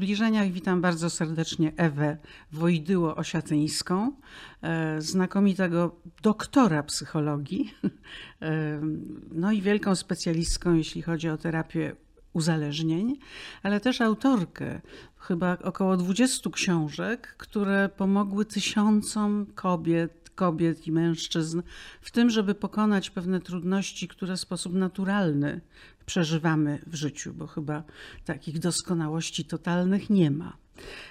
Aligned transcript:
zbliżeniach. 0.00 0.48
Witam 0.48 0.80
bardzo 0.80 1.10
serdecznie 1.10 1.72
Ewę 1.76 2.16
Wojdyło-Osiatyńską, 2.52 4.12
e, 4.62 5.00
znakomitego 5.02 5.96
doktora 6.22 6.82
psychologii, 6.82 7.74
e, 8.42 8.80
no 9.32 9.52
i 9.52 9.62
wielką 9.62 9.94
specjalistką, 9.94 10.74
jeśli 10.74 11.02
chodzi 11.02 11.28
o 11.28 11.36
terapię 11.36 11.96
uzależnień, 12.32 13.18
ale 13.62 13.80
też 13.80 14.00
autorkę 14.00 14.80
chyba 15.16 15.58
około 15.58 15.96
20 15.96 16.50
książek, 16.50 17.34
które 17.38 17.88
pomogły 17.96 18.44
tysiącom 18.44 19.46
kobiet, 19.54 20.19
kobiet 20.40 20.86
i 20.86 20.92
mężczyzn 20.92 21.62
w 22.00 22.10
tym, 22.10 22.30
żeby 22.30 22.54
pokonać 22.54 23.10
pewne 23.10 23.40
trudności, 23.40 24.08
które 24.08 24.36
w 24.36 24.40
sposób 24.40 24.74
naturalny 24.74 25.60
przeżywamy 26.06 26.78
w 26.86 26.94
życiu, 26.94 27.34
bo 27.34 27.46
chyba 27.46 27.82
takich 28.24 28.58
doskonałości 28.58 29.44
totalnych 29.44 30.10
nie 30.10 30.30
ma. 30.30 30.56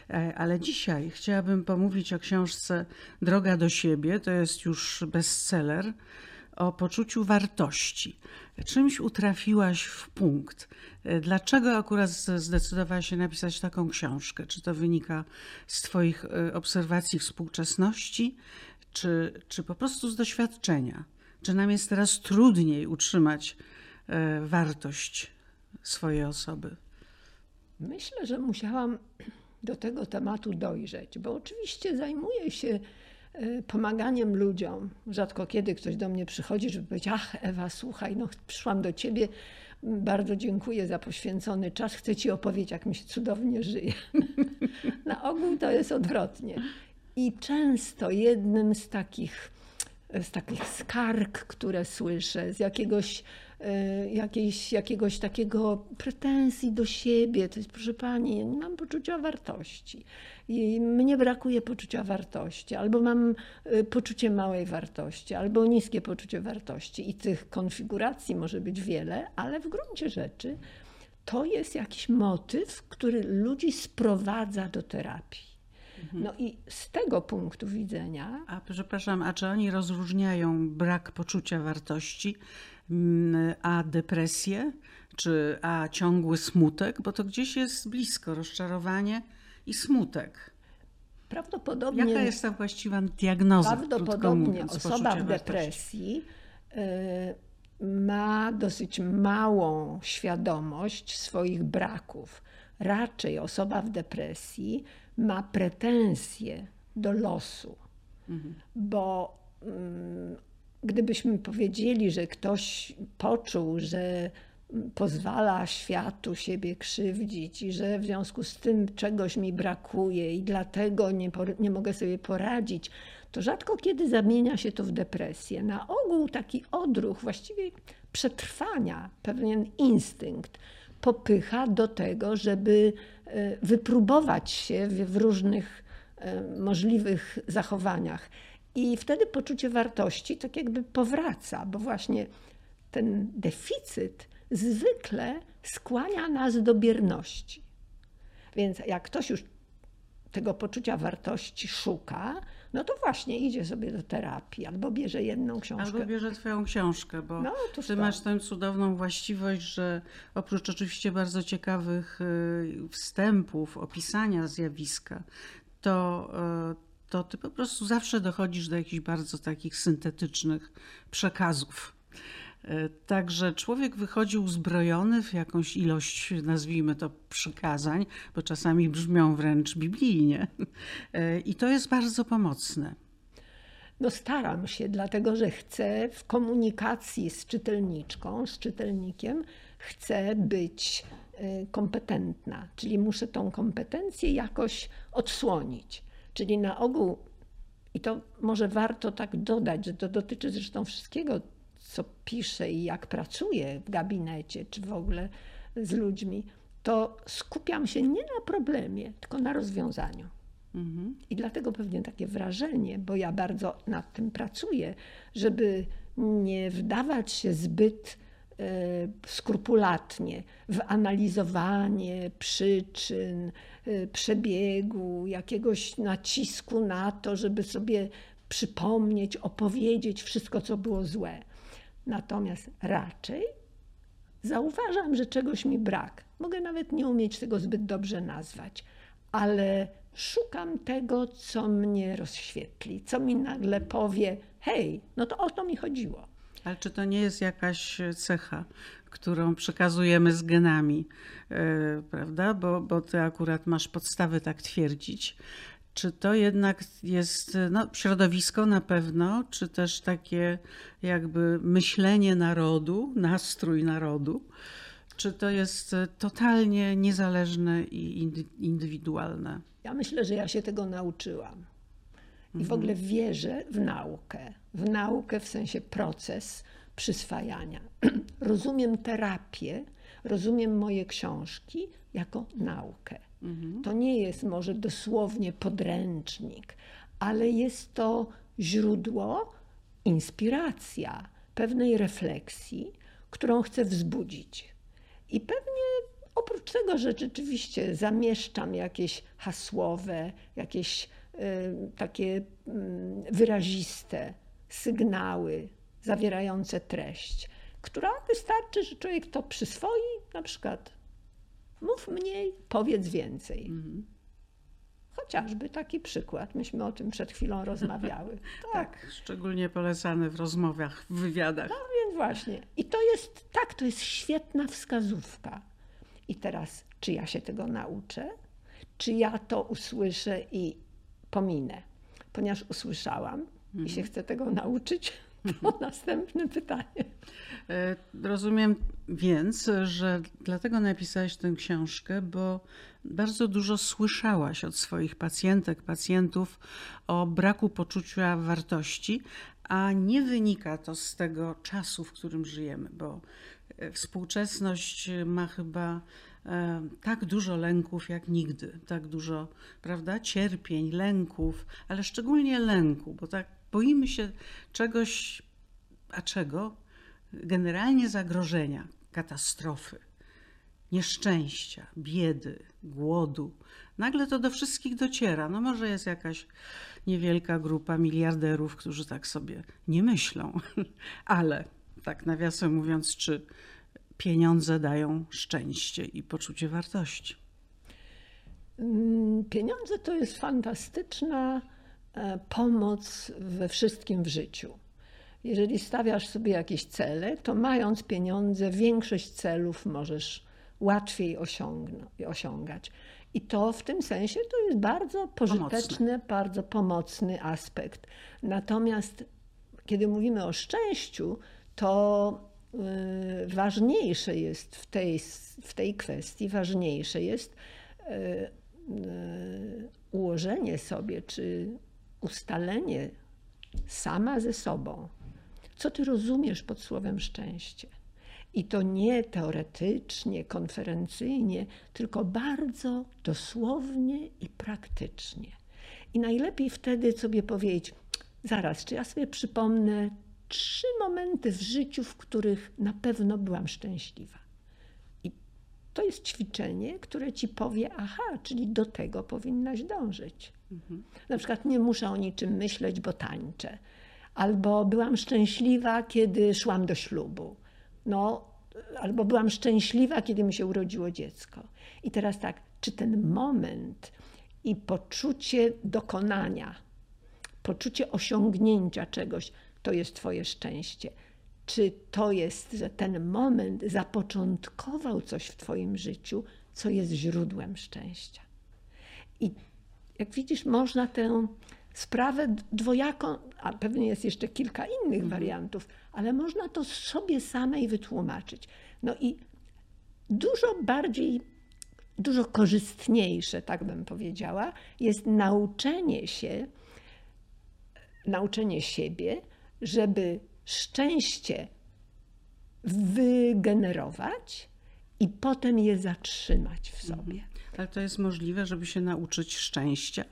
E, 0.10 0.34
ale 0.36 0.60
dzisiaj 0.60 1.10
chciałabym 1.10 1.66
pomówić 1.66 2.14
o 2.14 2.20
książce 2.20 2.86
Droga 3.22 3.58
do 3.58 3.70
siebie. 3.70 4.20
To 4.20 4.32
jest 4.32 4.66
już 4.66 5.04
bestseller 5.08 5.94
o 6.56 6.72
poczuciu 6.72 7.24
wartości. 7.24 8.20
Czymś 8.66 9.00
utrafiłaś 9.00 9.84
w 9.84 10.10
punkt. 10.10 10.68
E, 11.04 11.20
dlaczego 11.20 11.78
akurat 11.78 12.10
zdecydowałaś 12.36 13.10
się 13.10 13.18
napisać 13.18 13.60
taką 13.60 13.90
książkę? 13.90 14.46
Czy 14.48 14.62
to 14.62 14.74
wynika 14.74 15.26
z 15.68 15.82
Twoich 15.82 16.26
e, 16.26 16.54
obserwacji 16.54 17.20
współczesności, 17.20 18.36
czy, 18.94 19.42
czy 19.48 19.64
po 19.64 19.76
prostu 19.76 20.10
z 20.10 20.16
doświadczenia? 20.16 21.04
Czy 21.42 21.54
nam 21.54 21.72
jest 21.72 21.90
teraz 21.90 22.20
trudniej 22.20 22.88
utrzymać 22.88 23.58
E, 24.10 24.42
wartość 24.42 25.32
swojej 25.84 26.24
osoby? 26.24 26.76
Myślę, 27.80 28.26
że 28.26 28.38
musiałam 28.40 28.98
do 29.64 29.76
tego 29.76 30.06
tematu 30.06 30.54
dojrzeć, 30.54 31.20
bo 31.20 31.34
oczywiście 31.34 31.98
zajmuję 31.98 32.52
się 32.52 32.80
e, 33.34 33.62
pomaganiem 33.62 34.36
ludziom. 34.36 34.90
Rzadko 35.08 35.48
kiedy 35.48 35.76
ktoś 35.76 35.96
do 35.96 36.10
mnie 36.10 36.26
przychodzi, 36.26 36.70
żeby 36.70 36.88
powiedzieć: 36.88 37.08
Ach, 37.14 37.36
Ewa, 37.42 37.70
słuchaj, 37.70 38.16
no 38.16 38.28
przyszłam 38.48 38.82
do 38.82 38.94
ciebie. 38.94 39.28
Bardzo 39.84 40.36
dziękuję 40.36 40.88
za 40.88 41.00
poświęcony 41.00 41.72
czas. 41.72 41.96
Chcę 41.96 42.16
ci 42.16 42.32
opowiedzieć, 42.32 42.72
jak 42.72 42.86
mi 42.86 42.96
się 42.96 43.06
cudownie 43.06 43.64
żyje. 43.64 43.94
Na 45.06 45.24
ogół 45.24 45.58
to 45.58 45.72
jest 45.72 45.92
odwrotnie. 45.92 46.62
I 47.20 47.34
często 47.40 48.12
jednym 48.12 48.76
z 48.76 48.90
takich, 48.90 49.52
z 50.22 50.32
takich 50.32 50.66
skarg, 50.66 51.46
które 51.46 51.86
słyszę, 51.86 52.54
z 52.54 52.60
jakiegoś 52.60 53.24
E, 53.60 54.10
jakiejś, 54.10 54.74
jakiegoś 54.74 55.20
takiego 55.20 55.86
pretensji 55.98 56.72
do 56.72 56.86
siebie. 56.86 57.50
To 57.50 57.60
jest, 57.60 57.72
proszę 57.72 57.94
pani, 57.94 58.38
ja 58.38 58.44
nie 58.44 58.58
mam 58.58 58.78
poczucia 58.78 59.18
wartości. 59.18 60.06
I 60.48 60.82
mnie 60.82 61.18
brakuje 61.18 61.62
poczucia 61.62 62.04
wartości, 62.04 62.76
albo 62.76 63.02
mam 63.02 63.36
e, 63.66 63.84
poczucie 63.84 64.30
małej 64.30 64.66
wartości, 64.66 65.36
albo 65.36 65.66
niskie 65.66 66.02
poczucie 66.02 66.42
wartości. 66.42 67.10
I 67.10 67.14
tych 67.14 67.50
konfiguracji 67.50 68.36
może 68.36 68.62
być 68.62 68.82
wiele, 68.82 69.28
ale 69.36 69.60
w 69.60 69.68
gruncie 69.68 70.10
rzeczy 70.10 70.58
to 71.26 71.46
jest 71.46 71.76
jakiś 71.76 72.10
motyw, 72.10 72.84
który 72.84 73.24
ludzi 73.24 73.72
sprowadza 73.72 74.70
do 74.70 74.84
terapii. 74.84 75.49
Mhm. 76.04 76.24
No 76.24 76.34
i 76.38 76.58
z 76.68 76.92
tego 76.92 77.22
punktu 77.22 77.68
widzenia. 77.68 78.44
A 78.48 78.62
przepraszam, 78.62 79.22
a 79.22 79.34
czy 79.34 79.48
oni 79.48 79.72
rozróżniają 79.72 80.70
brak 80.70 81.12
poczucia 81.12 81.60
wartości 81.60 82.36
Mm, 82.92 83.56
a 83.62 83.84
depresję, 83.84 84.72
czy 85.16 85.60
a 85.62 85.88
ciągły 85.92 86.38
smutek, 86.38 87.02
bo 87.02 87.12
to 87.12 87.24
gdzieś 87.24 87.56
jest 87.56 87.90
blisko 87.90 88.36
rozczarowanie 88.36 89.22
i 89.66 89.74
smutek. 89.74 90.52
Prawdopodobnie. 91.30 92.06
Jaka 92.06 92.22
jest 92.22 92.42
ta 92.42 92.52
właściwa 92.52 93.02
diagnoza? 93.02 93.70
Prawdopodobnie 93.78 94.48
mówiąc, 94.48 94.76
osoba 94.76 95.16
w 95.16 95.24
depresji 95.24 96.26
y, 97.82 97.86
ma 97.86 98.52
dosyć 98.52 99.00
małą 99.00 100.00
świadomość 100.02 101.18
swoich 101.20 101.64
braków. 101.64 102.42
Raczej 102.80 103.40
osoba 103.40 103.82
w 103.82 103.90
depresji 103.90 104.84
ma 105.20 105.44
pretensje 105.44 106.68
do 106.96 107.12
losu, 107.12 107.76
mhm. 108.30 108.56
bo 108.76 109.38
mm, 109.62 110.36
gdybyśmy 110.84 111.38
powiedzieli, 111.38 112.12
że 112.12 112.28
ktoś 112.28 112.94
poczuł, 113.18 113.80
że 113.80 114.32
pozwala 114.96 115.66
światu 115.66 116.36
siebie 116.36 116.76
krzywdzić 116.76 117.62
i 117.62 117.72
że 117.72 118.00
w 118.00 118.06
związku 118.06 118.44
z 118.44 118.56
tym 118.56 118.96
czegoś 118.96 119.38
mi 119.38 119.54
brakuje 119.54 120.36
i 120.36 120.42
dlatego 120.42 121.12
nie, 121.12 121.32
nie 121.60 121.72
mogę 121.72 121.94
sobie 121.94 122.18
poradzić, 122.18 122.92
to 123.32 123.42
rzadko 123.42 123.78
kiedy 123.78 124.10
zamienia 124.10 124.58
się 124.58 124.72
to 124.72 124.84
w 124.84 124.92
depresję. 124.92 125.64
Na 125.64 125.88
ogół 125.88 126.30
taki 126.30 126.64
odruch 126.72 127.22
właściwie 127.22 127.72
przetrwania, 128.12 129.10
pewien 129.24 129.66
instynkt 129.78 130.60
popycha 131.02 131.68
do 131.68 131.88
tego, 131.88 132.36
żeby 132.36 132.94
e, 133.26 133.58
wypróbować 133.62 134.52
się 134.52 134.88
w 134.88 135.18
różnych 135.18 135.84
e, 136.18 136.42
możliwych 136.42 137.40
zachowaniach. 137.48 138.30
I 138.76 138.98
wtedy 138.98 139.26
poczucie 139.26 139.70
wartości 139.70 140.38
tak 140.38 140.56
jakby 140.56 140.84
powraca, 140.84 141.66
bo 141.66 141.80
właśnie 141.80 142.26
ten 142.92 143.32
deficyt 143.36 144.28
zwykle 144.52 145.40
skłania 145.64 146.28
nas 146.28 146.64
do 146.64 146.76
bierności. 146.76 147.64
Więc 148.56 148.80
jak 148.80 149.04
ktoś 149.04 149.30
już 149.30 149.44
tego 150.32 150.54
poczucia 150.54 150.98
wartości 150.98 151.68
szuka, 151.68 152.42
no 152.74 152.84
to 152.84 152.94
właśnie 153.04 153.40
idzie 153.40 153.66
sobie 153.66 153.92
do 153.92 154.04
terapii, 154.04 154.66
albo 154.66 154.92
bierze 154.92 155.24
jedną 155.24 155.60
książkę. 155.60 155.86
Albo 155.86 156.06
bierze 156.06 156.32
twoją 156.32 156.64
książkę, 156.64 157.22
bo 157.22 157.42
no, 157.42 157.54
ty 157.76 157.84
to. 157.84 157.96
masz 157.96 158.20
tę 158.20 158.40
cudowną 158.40 158.96
właściwość, 158.96 159.62
że 159.62 160.02
oprócz 160.36 160.70
oczywiście 160.70 161.12
bardzo 161.12 161.44
ciekawych 161.44 162.22
y, 162.22 162.88
wstępów, 162.92 163.78
opisania 163.78 164.48
zjawiska, 164.48 165.24
to 165.82 166.30
y, 166.72 166.90
to 167.10 167.24
ty 167.24 167.38
po 167.38 167.50
prostu 167.50 167.86
zawsze 167.86 168.20
dochodzisz 168.20 168.68
do 168.68 168.76
jakichś 168.76 169.00
bardzo 169.00 169.38
takich 169.38 169.78
syntetycznych 169.78 170.72
przekazów. 171.12 171.99
E, 172.64 172.90
także 172.90 173.54
człowiek 173.54 173.96
wychodzi 173.96 174.38
uzbrojony 174.38 175.24
w 175.24 175.34
jakąś 175.34 175.78
ilość, 175.78 176.34
nazwijmy 176.44 176.96
to, 176.96 177.12
przykazań, 177.30 178.06
bo 178.36 178.42
czasami 178.42 178.90
brzmią 178.90 179.36
wręcz 179.36 179.78
biblijnie. 179.78 180.48
E, 181.14 181.40
I 181.40 181.56
to 181.56 181.68
jest 181.68 181.90
bardzo 181.90 182.26
pomocne. 182.26 182.96
No 184.00 184.10
staram 184.10 184.68
się, 184.68 184.90
dlatego 184.90 185.36
że 185.36 185.52
chcę 185.52 186.10
w 186.14 186.26
komunikacji 186.26 187.30
z 187.30 187.46
czytelniczką, 187.46 188.48
z 188.48 188.60
czytelnikiem, 188.60 189.44
chcę 189.78 190.36
być 190.36 191.06
e, 191.34 191.66
kompetentna, 191.66 192.68
czyli 192.76 193.00
muszę 193.00 193.28
tą 193.28 193.52
kompetencję 193.52 194.34
jakoś 194.34 194.90
odsłonić. 195.12 196.04
Czyli 196.34 196.58
na 196.58 196.80
ogół, 196.80 197.18
i 197.94 198.00
to 198.00 198.22
może 198.42 198.68
warto 198.68 199.12
tak 199.12 199.38
dodać, 199.38 199.86
że 199.86 199.94
to 199.94 200.10
dotyczy 200.10 200.52
zresztą 200.52 200.86
wszystkiego, 200.86 201.42
co 201.90 202.04
piszę 202.26 202.72
i 202.72 202.84
jak 202.84 203.08
pracuję 203.08 203.82
w 203.86 203.90
gabinecie, 203.90 204.66
czy 204.66 204.82
w 204.82 204.94
ogóle 204.94 205.30
z 205.76 205.92
ludźmi, 205.92 206.44
to 206.84 207.18
skupiam 207.28 207.88
się 207.88 208.02
nie 208.02 208.22
na 208.22 208.42
problemie, 208.46 209.14
tylko 209.20 209.38
na 209.38 209.54
rozwiązaniu. 209.54 210.28
Mhm. 210.76 211.16
I 211.30 211.36
dlatego 211.36 211.72
pewnie 211.72 212.02
takie 212.02 212.28
wrażenie, 212.28 213.00
bo 213.00 213.16
ja 213.16 213.32
bardzo 213.32 213.78
nad 213.88 214.14
tym 214.14 214.32
pracuję, 214.32 214.96
żeby 215.36 215.86
nie 216.18 216.72
wdawać 216.72 217.32
się 217.32 217.54
zbyt 217.54 218.18
E, 218.60 219.08
skrupulatnie 219.28 220.44
w 220.70 220.80
analizowanie 220.88 222.32
przyczyn, 222.40 223.52
e, 223.86 224.08
przebiegu, 224.08 225.28
jakiegoś 225.28 225.98
nacisku 225.98 226.86
na 226.86 227.12
to, 227.12 227.36
żeby 227.36 227.64
sobie 227.64 228.10
przypomnieć, 228.50 229.38
opowiedzieć 229.38 230.24
wszystko, 230.24 230.62
co 230.62 230.78
było 230.78 231.04
złe. 231.04 231.40
Natomiast 232.10 232.70
raczej 232.82 233.44
zauważam, 234.44 235.16
że 235.16 235.26
czegoś 235.26 235.66
mi 235.66 235.78
brak. 235.78 236.24
Mogę 236.40 236.62
nawet 236.62 236.92
nie 236.92 237.08
umieć 237.08 237.40
tego 237.40 237.60
zbyt 237.60 237.86
dobrze 237.86 238.22
nazwać, 238.22 238.84
ale 239.32 239.88
szukam 240.14 240.80
tego, 240.80 241.28
co 241.28 241.68
mnie 241.68 242.16
rozświetli, 242.16 243.04
co 243.06 243.20
mi 243.20 243.36
nagle 243.36 243.82
powie: 243.82 244.38
hej, 244.60 245.02
no 245.18 245.26
to 245.26 245.38
o 245.38 245.50
to 245.50 245.64
mi 245.64 245.76
chodziło. 245.76 246.28
Ale 246.64 246.76
czy 246.76 246.90
to 246.90 247.06
nie 247.06 247.22
jest 247.22 247.42
jakaś 247.42 248.02
cecha, 248.16 248.66
którą 249.10 249.56
przekazujemy 249.56 250.34
z 250.34 250.44
genami, 250.44 251.08
yy, 251.50 251.58
prawda? 252.12 252.54
Bo, 252.54 252.82
bo 252.82 253.02
ty 253.02 253.22
akurat 253.22 253.68
masz 253.68 253.88
podstawy 253.88 254.42
tak 254.42 254.62
twierdzić. 254.62 255.38
Czy 256.00 256.12
to 256.12 256.34
jednak 256.34 256.84
jest 257.04 257.58
no, 257.72 257.88
środowisko 257.94 258.66
na 258.66 258.82
pewno, 258.82 259.44
czy 259.50 259.68
też 259.68 260.02
takie 260.02 260.58
jakby 261.02 261.60
myślenie 261.62 262.36
narodu, 262.36 263.14
nastrój 263.16 263.84
narodu? 263.84 264.44
Czy 265.16 265.34
to 265.34 265.50
jest 265.50 265.94
e, 265.94 266.08
totalnie 266.08 266.96
niezależne 266.96 267.84
i 267.84 268.32
indywidualne? 268.60 269.62
Ja 269.84 269.94
myślę, 269.94 270.26
że 270.26 270.36
ja 270.36 270.48
się 270.48 270.62
tego 270.62 270.86
nauczyłam. 270.86 271.66
I 272.56 272.64
w 272.64 272.74
ogóle 272.74 272.96
wierzę 272.96 273.64
w 273.72 273.80
naukę. 273.80 274.54
W 274.74 274.90
naukę 274.90 275.40
w 275.40 275.48
sensie 275.48 275.82
proces 275.82 276.64
przyswajania. 276.96 277.80
rozumiem 278.42 278.98
terapię, 278.98 279.86
rozumiem 280.24 280.78
moje 280.78 281.06
książki 281.06 281.88
jako 282.14 282.46
naukę. 282.56 283.29
Mhm. 283.44 283.82
To 283.84 283.94
nie 283.94 284.20
jest 284.20 284.44
może 284.44 284.74
dosłownie 284.74 285.54
podręcznik, 285.54 286.76
ale 287.20 287.50
jest 287.50 287.94
to 287.94 288.28
źródło, 288.60 289.52
inspiracja 290.06 291.30
pewnej 291.56 291.98
refleksji, 291.98 292.94
którą 293.30 293.62
chcę 293.62 293.86
wzbudzić. 293.86 294.70
I 295.30 295.40
pewnie 295.40 295.84
oprócz 296.36 296.72
tego, 296.72 296.98
że 296.98 297.14
rzeczywiście 297.18 297.96
zamieszczam 297.96 298.76
jakieś 298.76 299.24
hasłowe, 299.38 300.32
jakieś 300.56 301.10
y, 301.36 301.40
takie 301.98 302.26
y, 302.26 302.44
wyraziste 303.32 304.34
sygnały 304.70 305.70
zawierające 306.02 306.80
treść, 306.80 307.50
która 307.82 308.12
wystarczy, 308.28 308.84
że 308.84 308.96
człowiek 308.96 309.28
to 309.28 309.44
przyswoi, 309.44 310.10
na 310.34 310.42
przykład 310.42 310.99
mów 311.82 312.08
mniej, 312.08 312.54
powiedz 312.70 313.08
więcej. 313.08 313.66
Mhm. 313.66 314.06
Chociażby 315.12 315.70
taki 315.70 316.00
przykład. 316.00 316.56
Myśmy 316.56 316.86
o 316.86 316.92
tym 316.92 317.12
przed 317.12 317.32
chwilą 317.32 317.66
rozmawiały. 317.66 318.38
Tak. 318.74 319.02
tak, 319.02 319.12
szczególnie 319.12 319.70
polecany 319.70 320.30
w 320.30 320.36
rozmowach, 320.36 321.06
w 321.10 321.20
wywiadach. 321.20 321.70
No 321.70 321.76
więc 321.76 322.16
właśnie. 322.16 322.62
I 322.78 322.86
to 322.86 322.98
jest, 323.12 323.52
tak, 323.52 323.74
to 323.74 323.86
jest 323.86 324.02
świetna 324.02 324.68
wskazówka. 324.68 325.62
I 326.28 326.36
teraz, 326.36 326.86
czy 327.00 327.12
ja 327.12 327.26
się 327.26 327.42
tego 327.42 327.68
nauczę? 327.68 328.30
Czy 328.98 329.12
ja 329.12 329.40
to 329.40 329.62
usłyszę 329.62 330.42
i 330.52 330.78
pominę? 331.32 331.82
Ponieważ 332.34 332.66
usłyszałam 332.70 333.40
mhm. 333.40 333.86
i 333.86 333.90
się 333.90 334.04
chcę 334.04 334.24
tego 334.24 334.46
nauczyć, 334.52 335.14
następne 335.82 336.48
pytanie. 336.48 337.06
Rozumiem 338.24 338.76
więc, 339.10 339.72
że 339.84 340.22
dlatego 340.42 340.80
napisałeś 340.80 341.36
tę 341.36 341.52
książkę, 341.58 342.22
bo 342.22 342.60
bardzo 343.06 343.48
dużo 343.48 343.78
słyszałaś 343.78 344.64
od 344.64 344.76
swoich 344.76 345.16
pacjentek, 345.16 345.82
pacjentów 345.82 346.60
o 347.08 347.26
braku 347.26 347.70
poczucia 347.70 348.38
wartości, 348.38 349.22
a 349.64 349.92
nie 349.92 350.22
wynika 350.22 350.78
to 350.78 350.96
z 350.96 351.16
tego 351.16 351.56
czasu, 351.64 352.04
w 352.04 352.14
którym 352.14 352.46
żyjemy, 352.46 352.90
bo 352.94 353.22
e, 353.78 353.92
współczesność 353.92 355.10
ma 355.26 355.48
chyba 355.48 356.02
tak 357.02 357.26
dużo 357.26 357.58
lęków 357.58 358.10
jak 358.10 358.28
nigdy, 358.28 358.80
tak 358.88 359.08
dużo, 359.08 359.48
prawda, 359.82 360.20
cierpień, 360.20 360.92
lęków, 360.92 361.66
ale 361.88 362.04
szczególnie 362.04 362.60
lęku, 362.60 363.14
bo 363.14 363.28
tak 363.28 363.48
boimy 363.72 364.08
się 364.08 364.32
czegoś, 364.74 365.42
a 366.10 366.22
czego? 366.22 366.76
Generalnie 367.34 368.10
zagrożenia, 368.10 368.88
katastrofy, 369.12 370.00
nieszczęścia, 370.92 371.88
biedy, 371.98 372.64
głodu. 372.84 373.56
Nagle 373.98 374.28
to 374.28 374.40
do 374.40 374.50
wszystkich 374.50 374.96
dociera. 374.96 375.50
No 375.50 375.62
może 375.62 375.90
jest 375.90 376.06
jakaś 376.06 376.48
niewielka 377.08 377.60
grupa 377.60 377.98
miliarderów, 377.98 378.76
którzy 378.76 379.06
tak 379.06 379.28
sobie 379.28 379.64
nie 379.88 380.04
myślą, 380.04 380.60
ale 381.26 381.66
tak 382.04 382.26
nawiasem 382.26 382.76
mówiąc, 382.76 383.16
czy 383.16 383.46
pieniądze 384.20 384.80
dają 384.80 385.26
szczęście 385.30 386.06
i 386.06 386.24
poczucie 386.24 386.70
wartości? 386.70 387.36
Mm, 388.80 389.46
pieniądze 389.46 390.00
to 390.00 390.16
jest 390.16 390.38
fantastyczna 390.38 391.62
e, 392.14 392.40
pomoc 392.50 393.32
we 393.40 393.68
wszystkim 393.68 394.24
w 394.24 394.28
życiu. 394.28 394.74
Jeżeli 395.44 395.80
stawiasz 395.80 396.28
sobie 396.28 396.52
jakieś 396.52 396.86
cele, 396.86 397.38
to 397.38 397.56
mając 397.56 398.04
pieniądze, 398.04 398.72
większość 398.72 399.30
celów 399.30 399.86
możesz 399.86 400.46
łatwiej 400.80 401.38
osiągać. 402.28 402.92
I 403.34 403.42
to 403.42 403.72
w 403.72 403.84
tym 403.84 404.02
sensie 404.02 404.40
to 404.52 404.58
jest 404.68 404.80
bardzo 404.80 405.28
pożyteczny, 405.28 405.98
pomocny. 405.98 406.20
bardzo 406.28 406.64
pomocny 406.64 407.44
aspekt. 407.44 408.08
Natomiast 408.44 409.26
kiedy 409.86 410.08
mówimy 410.08 410.46
o 410.46 410.54
szczęściu, 410.54 411.40
to 411.76 412.49
ważniejsze 413.48 414.36
jest 414.36 414.76
w 414.76 414.86
tej, 414.86 415.20
w 415.62 415.74
tej 415.74 415.96
kwestii, 415.96 416.50
ważniejsze 416.50 417.22
jest 417.22 417.56
y, 417.56 418.14
y, 418.14 419.90
ułożenie 420.12 420.78
sobie, 420.78 421.22
czy 421.22 421.70
ustalenie 422.22 423.10
sama 423.88 424.40
ze 424.40 424.54
sobą, 424.54 425.08
co 425.76 425.92
ty 425.92 426.04
rozumiesz 426.04 426.64
pod 426.64 426.80
słowem 426.80 427.20
szczęście. 427.20 427.88
I 428.54 428.66
to 428.66 428.82
nie 428.82 429.24
teoretycznie, 429.24 430.46
konferencyjnie, 430.46 431.66
tylko 431.94 432.26
bardzo 432.26 433.06
dosłownie 433.24 434.28
i 434.28 434.50
praktycznie. 434.58 435.48
I 436.14 436.20
najlepiej 436.20 436.70
wtedy 436.70 437.12
sobie 437.12 437.44
powiedzieć, 437.44 437.94
zaraz, 438.44 438.86
czy 438.86 438.96
ja 438.96 439.04
sobie 439.04 439.28
przypomnę 439.28 440.10
trzy 440.50 440.88
momenty 441.00 441.52
w 441.52 441.62
życiu, 441.62 442.04
w 442.04 442.16
których 442.16 442.72
na 442.78 442.94
pewno 442.94 443.38
byłam 443.38 443.68
szczęśliwa. 443.68 444.40
I 445.24 445.32
to 445.94 446.04
jest 446.04 446.26
ćwiczenie, 446.26 447.00
które 447.00 447.34
ci 447.34 447.48
powie, 447.48 447.90
aha, 447.98 448.24
czyli 448.44 448.68
do 448.68 448.86
tego 448.86 449.24
powinnaś 449.24 449.84
dążyć. 449.84 450.54
Mhm. 450.72 451.04
Na 451.30 451.38
przykład 451.38 451.66
nie 451.66 451.80
muszę 451.80 452.10
o 452.10 452.18
niczym 452.18 452.54
myśleć, 452.54 453.00
bo 453.00 453.14
tańczę. 453.14 453.78
Albo 454.34 454.86
byłam 454.86 455.18
szczęśliwa, 455.18 456.04
kiedy 456.04 456.54
szłam 456.54 456.86
do 456.86 456.96
ślubu 456.96 457.56
no, 458.10 458.46
albo 459.00 459.26
byłam 459.26 459.50
szczęśliwa, 459.50 460.22
kiedy 460.22 460.44
mi 460.44 460.54
się 460.54 460.66
urodziło 460.66 461.12
dziecko. 461.12 461.64
I 462.04 462.12
teraz 462.12 462.40
tak, 462.40 462.62
czy 462.82 462.92
ten 462.92 463.30
moment 463.30 464.12
i 464.64 464.76
poczucie 464.76 465.74
dokonania, 465.84 466.76
poczucie 467.64 468.12
osiągnięcia 468.12 469.06
czegoś, 469.06 469.52
to 469.84 469.92
jest 469.92 470.16
Twoje 470.16 470.46
szczęście? 470.46 471.12
Czy 471.66 471.92
to 472.12 472.32
jest, 472.32 472.72
że 472.72 472.90
ten 472.90 473.30
moment 473.30 473.84
zapoczątkował 473.88 475.22
coś 475.22 475.46
w 475.46 475.56
Twoim 475.56 475.98
życiu, 475.98 476.44
co 476.74 476.90
jest 476.90 477.12
źródłem 477.12 477.78
szczęścia? 477.78 478.42
I 479.40 479.52
jak 480.20 480.32
widzisz, 480.32 480.66
można 480.66 481.08
tę 481.08 481.48
sprawę 481.94 482.56
dwojaką, 482.72 483.38
a 483.62 483.74
pewnie 483.74 484.08
jest 484.08 484.26
jeszcze 484.26 484.48
kilka 484.48 484.86
innych 484.86 485.24
mhm. 485.24 485.30
wariantów, 485.30 485.88
ale 486.12 486.34
można 486.34 486.70
to 486.70 486.84
sobie 486.84 487.42
samej 487.42 487.88
wytłumaczyć. 487.88 488.68
No 489.04 489.16
i 489.20 489.38
dużo 490.30 490.76
bardziej, 490.84 491.42
dużo 492.18 492.46
korzystniejsze, 492.46 493.62
tak 493.62 493.84
bym 493.84 494.06
powiedziała, 494.06 494.74
jest 495.00 495.26
nauczenie 495.26 496.28
się, 496.28 496.68
nauczenie 498.26 498.82
siebie, 498.82 499.42
żeby 499.82 500.40
szczęście 500.66 501.68
wygenerować 502.84 504.70
i 505.20 505.28
potem 505.28 505.80
je 505.80 505.98
zatrzymać 505.98 506.92
w 506.92 507.02
sobie. 507.02 507.34
Mhm. 507.34 507.50
Ale 507.78 507.88
to 507.88 508.00
jest 508.00 508.20
możliwe, 508.20 508.66
żeby 508.66 508.86
się 508.86 509.02
nauczyć 509.02 509.58
szczęścia. 509.58 510.26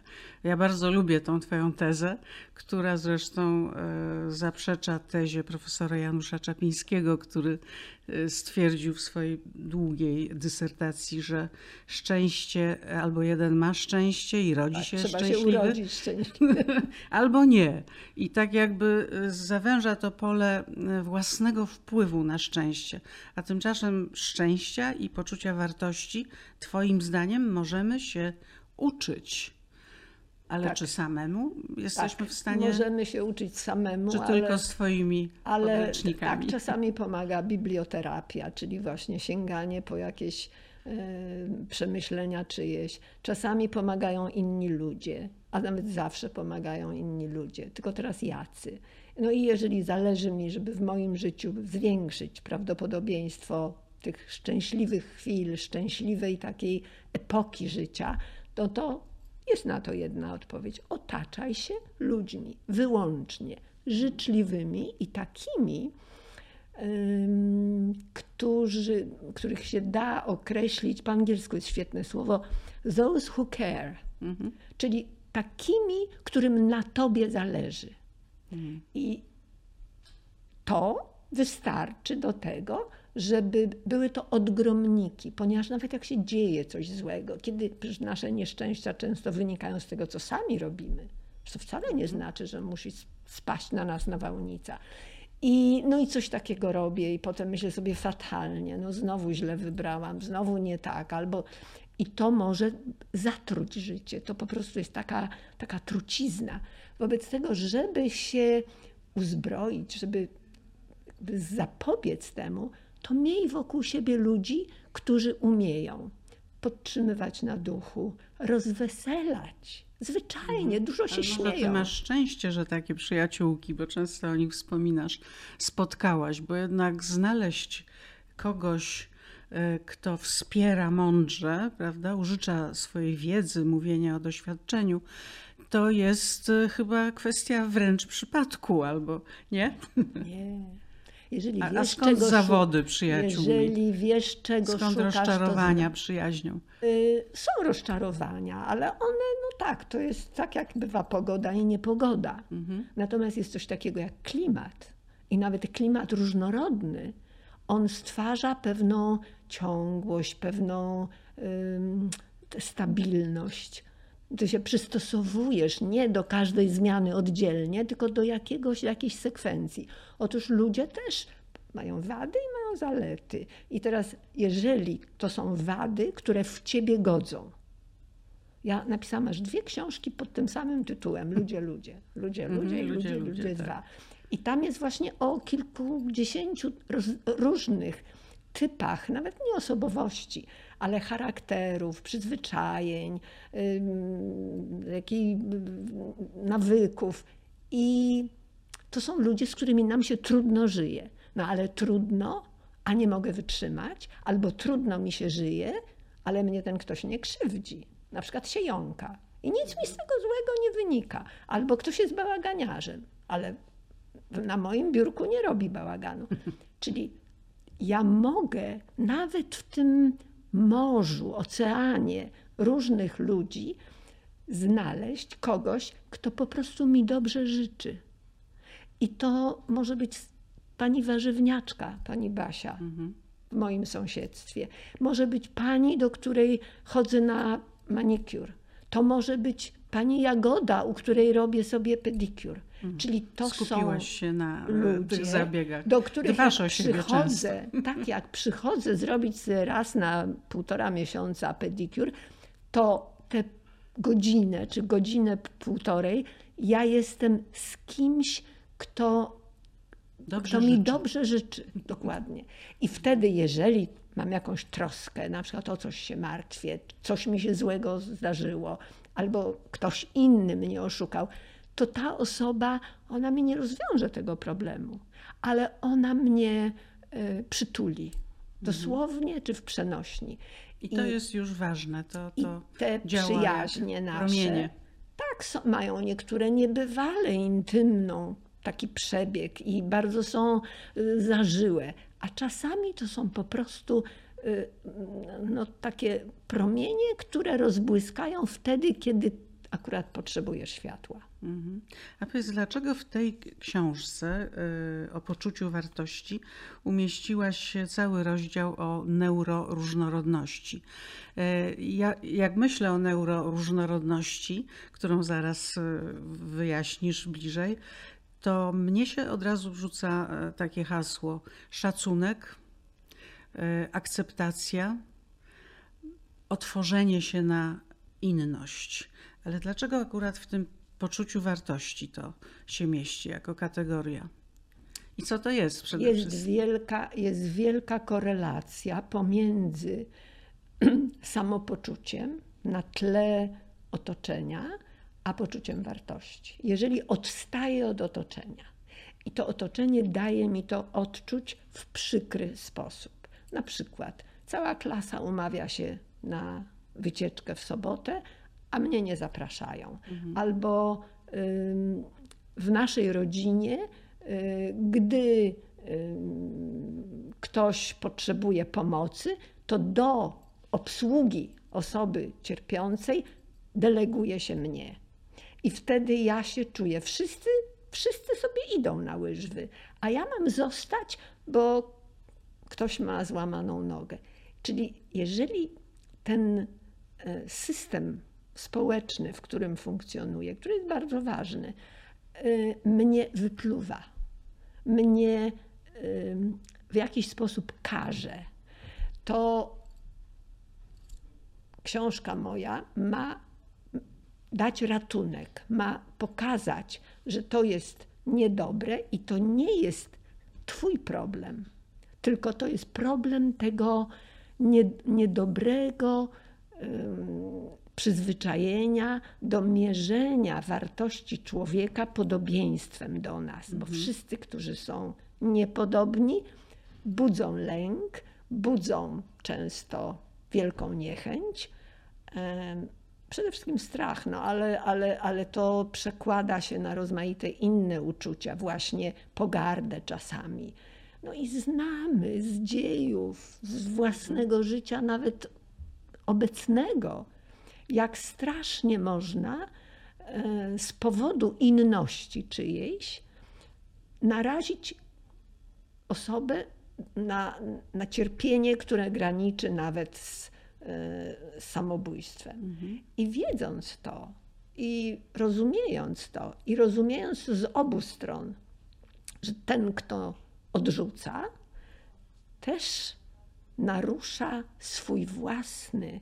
Ja 0.44 0.58
bardzo 0.58 0.92
lubię 0.92 1.22
tą 1.22 1.40
Twoją 1.40 1.74
tezę, 1.74 2.18
która 2.54 2.98
zresztą 2.98 3.72
e, 3.74 4.32
zaprzecza 4.32 5.00
tezie 5.00 5.44
profesora 5.44 5.98
Janusza 5.98 6.40
Czapińskiego, 6.40 7.18
który 7.18 7.60
e, 8.08 8.30
stwierdził 8.30 8.94
w 8.94 9.02
swojej 9.02 9.42
długiej 9.56 10.30
dysertacji, 10.30 11.22
że 11.22 11.50
szczęście 11.88 12.78
albo 13.02 13.24
jeden 13.24 13.56
ma 13.56 13.74
szczęście 13.74 14.44
i 14.44 14.54
rodzi 14.54 14.76
tak, 14.76 14.86
się 14.86 14.98
trzeba 14.98 15.20
szczęśliwy, 15.20 15.52
się 15.52 15.60
urodzić 15.60 15.92
szczęśliwy. 15.92 16.66
albo 17.10 17.46
nie. 17.46 17.84
I 18.16 18.30
tak 18.30 18.54
jakby 18.54 19.10
e, 19.12 19.32
zawęża 19.32 19.96
to 19.96 20.12
pole 20.12 20.64
własnego 21.04 21.66
wpływu 21.66 22.24
na 22.24 22.38
szczęście. 22.38 23.02
A 23.36 23.44
tymczasem 23.44 24.10
szczęścia 24.14 24.94
i 24.94 25.10
poczucia 25.10 25.54
wartości, 25.54 26.26
Twoim 26.60 27.02
zdaniem, 27.02 27.52
możemy 27.52 28.00
się 28.00 28.34
uczyć. 28.78 29.57
Ale 30.50 30.68
tak. 30.68 30.78
czy 30.78 30.88
samemu 30.88 31.52
jesteśmy 31.78 32.20
tak. 32.20 32.28
w 32.28 32.34
stanie? 32.34 32.68
Możemy 32.68 33.06
się 33.06 33.24
uczyć 33.24 33.60
samemu. 33.60 34.12
Czy 34.12 34.20
ale, 34.20 34.28
tylko 34.28 34.58
swoimi 34.58 35.30
ale 35.44 35.92
tak, 36.20 36.46
czasami 36.46 36.94
pomaga 36.94 37.44
biblioterapia, 37.44 38.52
czyli 38.52 38.80
właśnie 38.80 39.20
sięganie 39.20 39.82
po 39.82 39.98
jakieś 39.98 40.50
y, 40.88 40.90
przemyślenia 41.70 42.46
czyjeś. 42.46 43.00
Czasami 43.22 43.70
pomagają 43.70 44.28
inni 44.28 44.70
ludzie, 44.70 45.30
a 45.52 45.60
nawet 45.60 45.90
zawsze 45.90 46.30
pomagają 46.30 46.92
inni 46.92 47.28
ludzie, 47.28 47.70
tylko 47.70 47.94
teraz 47.94 48.22
jacy. 48.22 48.78
No 49.20 49.32
i 49.32 49.42
jeżeli 49.42 49.84
zależy 49.84 50.32
mi, 50.32 50.52
żeby 50.52 50.74
w 50.74 50.82
moim 50.82 51.18
życiu 51.18 51.54
zwiększyć 51.64 52.42
prawdopodobieństwo 52.42 53.74
tych 54.02 54.32
szczęśliwych 54.32 55.06
chwil, 55.06 55.58
szczęśliwej 55.58 56.38
takiej 56.38 56.84
epoki 57.14 57.70
życia, 57.70 58.18
to 58.56 58.68
to 58.68 59.08
jest 59.50 59.66
na 59.66 59.82
to 59.82 59.94
jedna 59.94 60.34
odpowiedź. 60.34 60.82
Otaczaj 60.90 61.54
się 61.54 61.74
ludźmi 62.00 62.58
wyłącznie 62.68 63.58
życzliwymi 63.88 64.94
i 65.00 65.08
takimi, 65.08 65.92
którzy, 68.14 69.08
których 69.36 69.66
się 69.66 69.82
da 69.82 70.26
określić, 70.26 71.02
po 71.02 71.12
angielsku 71.12 71.56
jest 71.56 71.68
świetne 71.68 72.04
słowo, 72.04 72.42
those 72.96 73.32
who 73.38 73.46
care, 73.58 73.96
mhm. 74.22 74.52
czyli 74.78 75.08
takimi, 75.32 76.08
którym 76.24 76.68
na 76.68 76.84
tobie 76.84 77.32
zależy. 77.32 77.94
Mhm. 78.52 78.82
I 78.94 79.24
to 80.66 81.14
wystarczy 81.32 82.16
do 82.16 82.34
tego, 82.34 82.90
żeby 83.18 83.70
były 83.86 84.10
to 84.10 84.30
odgromniki, 84.30 85.32
ponieważ 85.32 85.70
nawet 85.70 85.94
jak 85.94 86.06
się 86.06 86.26
dzieje 86.26 86.66
coś 86.66 86.92
złego, 86.92 87.38
kiedy 87.38 87.70
nasze 88.02 88.32
nieszczęścia 88.32 88.94
często 88.94 89.32
wynikają 89.32 89.80
z 89.80 89.88
tego, 89.88 90.08
co 90.08 90.20
sami 90.20 90.60
robimy, 90.60 91.08
to 91.54 91.60
wcale 91.60 91.94
nie 91.94 92.08
znaczy, 92.08 92.48
że 92.48 92.62
musi 92.62 92.92
spaść 93.26 93.72
na 93.72 93.86
nas 93.86 94.08
nawałnica. 94.08 94.80
I, 95.42 95.84
no 95.88 96.00
i 96.00 96.08
coś 96.08 96.30
takiego 96.30 96.72
robię 96.72 97.14
i 97.14 97.20
potem 97.20 97.50
myślę 97.50 97.72
sobie 97.72 97.96
fatalnie, 97.96 98.78
no 98.78 98.94
znowu 98.94 99.32
źle 99.32 99.58
wybrałam, 99.58 100.22
znowu 100.22 100.58
nie 100.58 100.80
tak, 100.80 101.14
albo 101.14 101.44
i 102.00 102.06
to 102.06 102.32
może 102.32 102.72
zatruć 103.14 103.74
życie. 103.74 104.22
To 104.22 104.36
po 104.36 104.48
prostu 104.48 104.80
jest 104.80 104.94
taka, 104.94 105.30
taka 105.58 105.80
trucizna. 105.80 106.60
Wobec 107.00 107.30
tego, 107.30 107.56
żeby 107.56 108.10
się 108.10 108.64
uzbroić, 109.16 109.96
żeby 110.00 110.28
zapobiec 111.34 112.32
temu, 112.32 112.72
to 113.02 113.14
miej 113.14 113.48
wokół 113.48 113.84
siebie 113.84 114.18
ludzi, 114.18 114.66
którzy 114.94 115.36
umieją 115.36 116.10
podtrzymywać 116.62 117.44
na 117.44 117.58
duchu, 117.58 118.16
rozweselać. 118.40 119.86
Zwyczajnie, 120.00 120.78
mhm. 120.78 120.84
dużo 120.84 121.08
się 121.08 121.16
Ale 121.16 121.24
śmieją. 121.24 121.68
Ty 121.68 121.70
masz 121.70 121.92
szczęście, 121.92 122.52
że 122.52 122.66
takie 122.66 122.96
przyjaciółki, 122.96 123.74
bo 123.74 123.88
często 123.88 124.28
o 124.28 124.36
nich 124.36 124.54
wspominasz, 124.54 125.20
spotkałaś, 125.58 126.42
bo 126.42 126.56
jednak 126.56 127.04
znaleźć 127.04 127.86
kogoś, 128.36 129.10
e, 129.50 129.80
kto 129.80 130.18
wspiera 130.18 130.92
mądrze, 130.92 131.72
prawda, 131.78 132.16
użycza 132.16 132.74
swojej 132.74 133.16
wiedzy, 133.16 133.66
mówienia 133.66 134.16
o 134.16 134.20
doświadczeniu, 134.20 135.02
to 135.70 135.90
jest 135.90 136.50
e, 136.50 136.70
chyba 136.70 137.12
kwestia 137.12 137.66
wręcz 137.66 138.08
przypadku, 138.08 138.84
albo 138.84 139.22
nie? 139.52 139.76
Nie. 140.26 140.87
Jeżeli 141.32 141.62
a, 141.62 141.70
wiesz, 141.70 141.80
a 141.80 141.86
skąd 141.86 142.20
zawody 142.20 142.84
przyjaciółmi? 142.84 143.48
Jeżeli 143.48 143.94
wiesz, 143.94 144.42
czego 144.42 144.72
skąd 144.72 144.94
szukasz, 144.94 145.16
rozczarowania 145.16 145.90
to... 145.90 145.94
przyjaźnią? 145.94 146.60
Y, 146.84 147.26
są 147.34 147.52
rozczarowania, 147.64 148.66
ale 148.66 148.86
one, 148.86 149.28
no 149.44 149.58
tak, 149.58 149.86
to 149.86 150.00
jest 150.00 150.36
tak 150.36 150.56
jak 150.56 150.70
bywa 150.76 151.04
pogoda 151.04 151.54
i 151.54 151.66
niepogoda. 151.66 152.44
Mhm. 152.52 152.88
Natomiast 152.96 153.38
jest 153.38 153.52
coś 153.52 153.66
takiego 153.66 154.00
jak 154.00 154.22
klimat. 154.22 154.94
I 155.30 155.38
nawet 155.38 155.72
klimat 155.72 156.14
różnorodny, 156.14 157.14
on 157.68 157.90
stwarza 157.90 158.56
pewną 158.56 159.20
ciągłość, 159.50 160.36
pewną 160.36 161.08
stabilność. 162.60 163.87
Ty 164.38 164.48
się 164.48 164.60
przystosowujesz 164.60 165.82
nie 165.82 166.10
do 166.10 166.24
każdej 166.24 166.70
zmiany 166.70 167.16
oddzielnie, 167.16 167.86
tylko 167.86 168.10
do 168.10 168.24
jakiegoś, 168.24 168.84
jakiejś 168.84 169.16
sekwencji. 169.16 169.88
Otóż 170.20 170.50
ludzie 170.50 170.88
też 170.88 171.28
mają 171.74 172.02
wady 172.02 172.40
i 172.40 172.64
mają 172.64 172.78
zalety. 172.78 173.46
I 173.70 173.82
teraz, 173.82 174.16
jeżeli 174.36 175.00
to 175.18 175.30
są 175.30 175.56
wady, 175.56 176.12
które 176.16 176.44
w 176.44 176.62
ciebie 176.64 177.00
godzą, 177.00 177.52
ja 178.64 178.86
napisałam 178.86 179.28
aż 179.28 179.42
dwie 179.42 179.64
książki 179.64 180.12
pod 180.12 180.34
tym 180.34 180.50
samym 180.50 180.86
tytułem 180.86 181.34
Ludzie, 181.34 181.62
ludzie, 181.62 181.96
ludzie, 182.16 182.46
mhm, 182.46 182.64
ludzie, 182.64 182.80
mm, 182.80 182.94
ludzie, 182.94 183.16
ludzie, 183.16 183.32
ludzie, 183.32 183.56
tak. 183.56 183.66
dwa. 183.66 183.84
I 184.32 184.38
tam 184.38 184.64
jest 184.64 184.80
właśnie 184.80 185.12
o 185.20 185.40
kilkudziesięciu 185.40 186.72
różnych 187.26 188.04
typach, 188.60 189.10
nawet 189.10 189.40
nie 189.48 189.58
osobowości, 189.58 190.46
ale 190.80 191.00
charakterów, 191.00 192.02
przyzwyczajeń, 192.02 193.20
jakiej, 194.92 195.40
nawyków. 196.36 197.24
I 197.72 198.30
to 198.90 199.02
są 199.02 199.18
ludzie, 199.18 199.48
z 199.48 199.56
którymi 199.56 199.84
nam 199.84 200.04
się 200.04 200.18
trudno 200.18 200.68
żyje. 200.68 201.10
No 201.36 201.48
ale 201.48 201.70
trudno, 201.70 202.44
a 202.84 202.94
nie 202.94 203.08
mogę 203.08 203.34
wytrzymać, 203.34 204.10
albo 204.26 204.52
trudno 204.52 205.00
mi 205.00 205.12
się 205.12 205.30
żyje, 205.30 205.74
ale 206.24 206.44
mnie 206.44 206.64
ten 206.64 206.78
ktoś 206.78 207.04
nie 207.04 207.20
krzywdzi. 207.20 207.88
Na 208.12 208.22
przykład 208.22 208.50
się 208.50 208.60
jąka. 208.62 209.18
I 209.44 209.48
nic 209.48 209.78
mi 209.78 209.88
z 209.88 209.98
tego 209.98 210.14
złego 210.22 210.52
nie 210.64 210.72
wynika. 210.84 211.26
Albo 211.48 211.78
ktoś 211.78 212.00
jest 212.00 212.16
bałaganiarzem, 212.16 213.06
ale 213.28 213.56
na 214.32 214.58
moim 214.58 214.92
biurku 214.92 215.26
nie 215.26 215.42
robi 215.42 215.70
bałaganu. 215.70 216.28
Czyli 216.80 217.14
ja 217.80 218.04
mogę 218.04 218.80
nawet 218.98 219.56
w 219.56 219.64
tym 219.64 220.18
morzu, 220.54 221.36
oceanie 221.36 222.30
różnych 222.58 223.20
ludzi 223.20 223.76
znaleźć 224.48 225.36
kogoś, 225.36 225.92
kto 226.10 226.32
po 226.32 226.48
prostu 226.48 226.86
mi 226.86 227.06
dobrze 227.06 227.48
życzy. 227.48 227.98
I 229.00 229.10
to 229.10 229.62
może 229.68 229.96
być 229.96 230.20
pani 230.78 231.04
warzywniaczka, 231.04 231.98
pani 232.04 232.30
Basia 232.30 232.72
mhm. 232.72 233.14
w 233.52 233.56
moim 233.56 233.86
sąsiedztwie. 233.86 234.68
Może 235.00 235.28
być 235.28 235.48
pani, 235.48 235.98
do 235.98 236.10
której 236.10 236.60
chodzę 236.84 237.22
na 237.22 237.60
manikur. 237.90 238.52
To 238.90 239.04
może 239.04 239.38
być 239.38 239.74
pani 239.92 240.22
Jagoda, 240.22 240.84
u 240.84 240.94
której 240.94 241.34
robię 241.34 241.64
sobie 241.64 241.98
pedikur. 241.98 242.60
Mhm. 242.84 242.98
Czyli 242.98 243.22
to 243.22 243.50
Skupiłaś 243.50 244.04
są 244.04 244.10
się 244.10 244.34
na 244.34 244.68
e, 244.68 244.72
ludzie, 244.72 245.18
tych 245.18 245.26
zabiegach. 245.26 245.88
do 245.88 246.02
których 246.02 246.38
jak 246.38 246.70
przychodzę, 246.70 247.70
tak 247.84 248.08
jak 248.08 248.28
przychodzę 248.32 248.98
zrobić 248.98 249.36
raz 249.48 249.96
na 249.96 250.28
półtora 250.50 250.90
miesiąca 250.90 251.54
pedikur, 251.54 252.12
to 252.72 253.14
tę 253.30 253.44
godzinę 253.98 254.68
czy 254.68 254.84
godzinę 254.84 255.38
półtorej 255.60 256.26
ja 256.58 256.84
jestem 256.84 257.44
z 257.54 257.78
kimś, 257.86 258.44
kto, 258.78 259.38
dobrze 260.20 260.58
kto 260.58 260.66
mi 260.66 260.72
życzy. 260.72 260.84
dobrze 260.84 261.26
życzy. 261.26 261.64
Dokładnie. 261.76 262.44
I 262.82 262.88
wtedy, 262.88 263.28
jeżeli 263.28 263.88
mam 264.16 264.32
jakąś 264.32 264.66
troskę, 264.66 265.30
na 265.30 265.44
przykład 265.44 265.70
o 265.70 265.78
coś 265.78 266.00
się 266.00 266.18
martwię, 266.18 266.80
coś 267.02 267.28
mi 267.28 267.40
się 267.40 267.56
złego 267.56 268.00
zdarzyło, 268.00 268.78
albo 269.16 269.58
ktoś 269.72 270.08
inny 270.16 270.56
mnie 270.56 270.82
oszukał, 270.82 271.28
to 271.78 271.88
ta 271.88 272.18
osoba, 272.18 272.80
ona 273.10 273.32
mi 273.32 273.44
nie 273.44 273.56
rozwiąże 273.56 274.10
tego 274.10 274.38
problemu, 274.38 275.00
ale 275.42 275.82
ona 275.82 276.14
mnie 276.14 276.72
y, 277.14 277.46
przytuli. 277.50 278.12
Dosłownie 278.62 279.42
czy 279.42 279.54
w 279.54 279.62
przenośni. 279.62 280.38
I 280.82 280.90
to 280.90 281.06
I, 281.06 281.12
jest 281.12 281.34
już 281.34 281.54
ważne. 281.54 282.04
To, 282.04 282.32
to 282.42 282.62
i 282.76 282.78
te 282.80 283.00
przyjaźnie 283.00 284.02
nasze. 284.02 284.20
Promienie. 284.20 284.70
Tak, 285.18 285.46
są, 285.46 285.60
mają 285.66 286.00
niektóre 286.00 286.52
niebywale 286.52 287.34
intymną 287.34 288.36
taki 288.64 288.88
przebieg 288.88 289.62
i 289.62 289.84
bardzo 289.84 290.24
są 290.24 290.62
y, 290.98 291.22
zażyłe, 291.22 291.94
a 292.20 292.30
czasami 292.30 292.94
to 292.94 293.08
są 293.08 293.30
po 293.30 293.44
prostu 293.44 294.04
y, 294.46 294.70
no, 295.50 295.66
takie 295.66 296.26
promienie, 296.48 297.16
które 297.18 297.58
rozbłyskają 297.58 298.46
wtedy, 298.46 298.94
kiedy 298.94 299.32
akurat 299.72 300.06
potrzebujesz 300.06 300.72
światła. 300.72 301.20
Mhm. 301.44 301.82
A 302.20 302.26
powiedz, 302.26 302.52
dlaczego 302.52 302.96
w 302.96 303.06
tej 303.06 303.40
książce 303.60 304.50
y, 305.08 305.14
o 305.14 305.22
poczuciu 305.22 305.72
wartości 305.72 306.40
umieściłaś 306.84 307.78
cały 307.88 308.24
rozdział 308.24 308.76
o 308.78 309.04
neuroróżnorodności? 309.06 310.82
Ja, 311.78 312.14
jak 312.24 312.56
myślę 312.56 312.92
o 312.92 312.98
neuroróżnorodności, 312.98 314.66
którą 314.92 315.24
zaraz 315.24 315.80
wyjaśnisz 316.30 317.28
bliżej, 317.28 317.78
to 318.42 318.74
mnie 318.74 319.06
się 319.06 319.30
od 319.30 319.44
razu 319.44 319.72
wrzuca 319.72 320.30
takie 320.56 320.84
hasło: 320.84 321.42
szacunek, 321.70 322.56
akceptacja, 323.92 324.98
otworzenie 326.50 327.22
się 327.22 327.42
na 327.42 327.80
inność. 328.22 329.10
Ale 329.48 329.60
dlaczego 329.60 329.98
akurat 329.98 330.38
w 330.38 330.48
tym 330.48 330.66
poczuciu 331.00 331.42
wartości 331.42 332.10
to 332.10 332.34
się 332.68 332.88
mieści 332.88 333.30
jako 333.30 333.56
kategoria? 333.56 334.30
I 335.18 335.24
co 335.24 335.40
to 335.40 335.50
jest 335.50 335.84
przede 335.84 336.04
jest 336.04 336.20
wszystkim? 336.20 336.56
Wielka, 336.56 337.10
jest 337.16 337.48
wielka 337.48 338.00
korelacja 338.00 339.02
pomiędzy 339.02 340.06
samopoczuciem 341.22 342.42
na 342.66 342.84
tle 342.84 343.58
otoczenia 343.92 344.70
a 345.24 345.34
poczuciem 345.34 345.84
wartości. 345.84 346.58
Jeżeli 346.64 347.08
odstaję 347.08 347.88
od 347.88 348.02
otoczenia 348.02 348.66
i 349.26 349.32
to 349.32 349.48
otoczenie 349.48 350.04
daje 350.04 350.50
mi 350.50 350.64
to 350.64 350.92
odczuć 350.94 351.58
w 351.72 351.86
przykry 351.86 352.58
sposób, 352.58 353.28
Na 353.52 353.62
przykład 353.62 354.24
cała 354.46 354.76
klasa 354.76 355.20
umawia 355.20 355.68
się 355.68 355.98
na 356.24 356.64
wycieczkę 356.96 357.56
w 357.56 357.60
sobotę, 357.60 358.22
a 358.72 358.80
mnie 358.80 359.02
nie 359.02 359.18
zapraszają. 359.18 359.98
Albo 360.36 361.02
ym, 361.34 362.04
w 362.58 362.72
naszej 362.72 363.14
rodzinie, 363.14 363.88
y, 364.22 364.76
gdy 364.92 365.56
ktoś 367.40 367.94
potrzebuje 367.94 368.66
pomocy, 368.66 369.38
to 369.68 369.80
do 369.80 370.34
obsługi 370.72 371.56
osoby 371.72 372.32
cierpiącej 372.44 373.24
deleguje 373.76 374.40
się 374.40 374.56
mnie. 374.56 374.96
I 375.64 375.70
wtedy 375.70 376.14
ja 376.14 376.44
się 376.44 376.66
czuję, 376.66 377.02
wszyscy, 377.02 377.50
wszyscy 377.92 378.36
sobie 378.36 378.62
idą 378.78 379.02
na 379.02 379.18
łyżwy, 379.18 379.70
a 380.02 380.10
ja 380.10 380.26
mam 380.40 380.50
zostać, 380.50 381.18
bo 381.48 381.92
ktoś 382.70 383.00
ma 383.00 383.26
złamaną 383.26 383.84
nogę. 383.84 384.18
Czyli 384.64 384.94
jeżeli 385.14 385.70
ten 386.24 386.68
e, 387.20 387.50
system 387.50 388.22
społeczny, 388.58 389.34
w 389.34 389.42
którym 389.42 389.78
funkcjonuję, 389.78 390.56
który 390.56 390.76
jest 390.76 390.88
bardzo 390.88 391.22
ważny, 391.22 391.74
e, 392.34 392.90
mnie 392.90 393.30
wypluwa, 393.34 394.04
mnie 394.86 395.52
w 396.90 396.96
jakiś 396.96 397.30
sposób 397.30 397.74
karze, 397.82 398.44
to 399.26 399.76
książka 401.84 402.36
moja 402.36 402.86
ma 402.96 403.40
dać 404.54 404.82
ratunek, 404.82 405.62
ma 405.70 406.02
pokazać, 406.18 407.02
że 407.26 407.44
to 407.44 407.64
jest 407.64 408.08
niedobre 408.26 409.00
i 409.12 409.20
to 409.20 409.38
nie 409.38 409.82
jest 409.82 410.18
Twój 410.66 411.00
problem, 411.00 411.66
tylko 412.22 412.54
to 412.54 412.68
jest 412.68 412.86
problem 412.86 413.54
tego 413.54 414.08
niedobrego 415.06 416.30
przyzwyczajenia 417.98 419.22
do 419.42 419.62
mierzenia 419.62 420.62
wartości 420.62 421.40
człowieka 421.40 422.06
podobieństwem 422.06 423.22
do 423.22 423.42
nas, 423.42 423.70
bo 423.70 423.86
mhm. 423.86 423.94
wszyscy, 423.94 424.38
którzy 424.38 424.76
są 424.76 425.14
niepodobni, 425.42 426.44
budzą 427.06 427.56
lęk, 427.56 428.22
budzą 428.52 429.22
często 429.44 430.18
wielką 430.52 430.94
niechęć 430.94 431.72
przede 433.30 433.52
wszystkim 433.52 433.80
strach, 433.80 434.26
no 434.26 434.42
ale, 434.42 434.82
ale, 434.82 435.20
ale 435.20 435.46
to 435.46 435.90
przekłada 435.92 436.62
się 436.62 436.80
na 436.80 436.96
rozmaite 436.96 437.50
inne 437.50 438.02
uczucia, 438.02 438.56
właśnie 438.56 439.14
pogardę 439.36 440.02
czasami. 440.02 440.74
No 441.24 441.34
i 441.34 441.48
znamy 441.48 442.42
z 442.42 442.60
dziejów, 442.60 443.60
z 443.62 443.88
własnego 443.88 444.64
życia, 444.64 445.02
nawet 445.02 445.48
obecnego, 446.26 447.26
jak 447.90 448.18
strasznie 448.18 449.00
można 449.00 449.68
e, 450.20 450.80
z 450.80 450.94
powodu 450.94 451.56
inności 451.60 452.44
czyjejś 452.44 453.24
narazić 454.22 454.96
osobę 456.10 456.64
na, 457.16 457.60
na 457.94 458.06
cierpienie, 458.06 458.78
które 458.78 459.12
graniczy 459.12 459.70
nawet 459.70 460.18
z 460.18 460.52
E, 460.88 461.62
samobójstwem. 461.62 462.56
Mhm. 462.56 463.00
I 463.18 463.30
wiedząc 463.30 463.98
to, 463.98 464.32
i 464.78 465.20
rozumiejąc 465.34 466.30
to, 466.30 466.56
i 466.66 466.76
rozumiejąc 466.76 467.46
z 467.46 467.72
obu 467.74 468.02
stron, 468.02 468.54
że 469.42 469.52
ten, 469.66 469.94
kto 469.94 470.34
odrzuca, 470.74 471.44
też 472.62 473.16
narusza 473.78 474.64
swój 474.80 475.26
własny, 475.26 476.20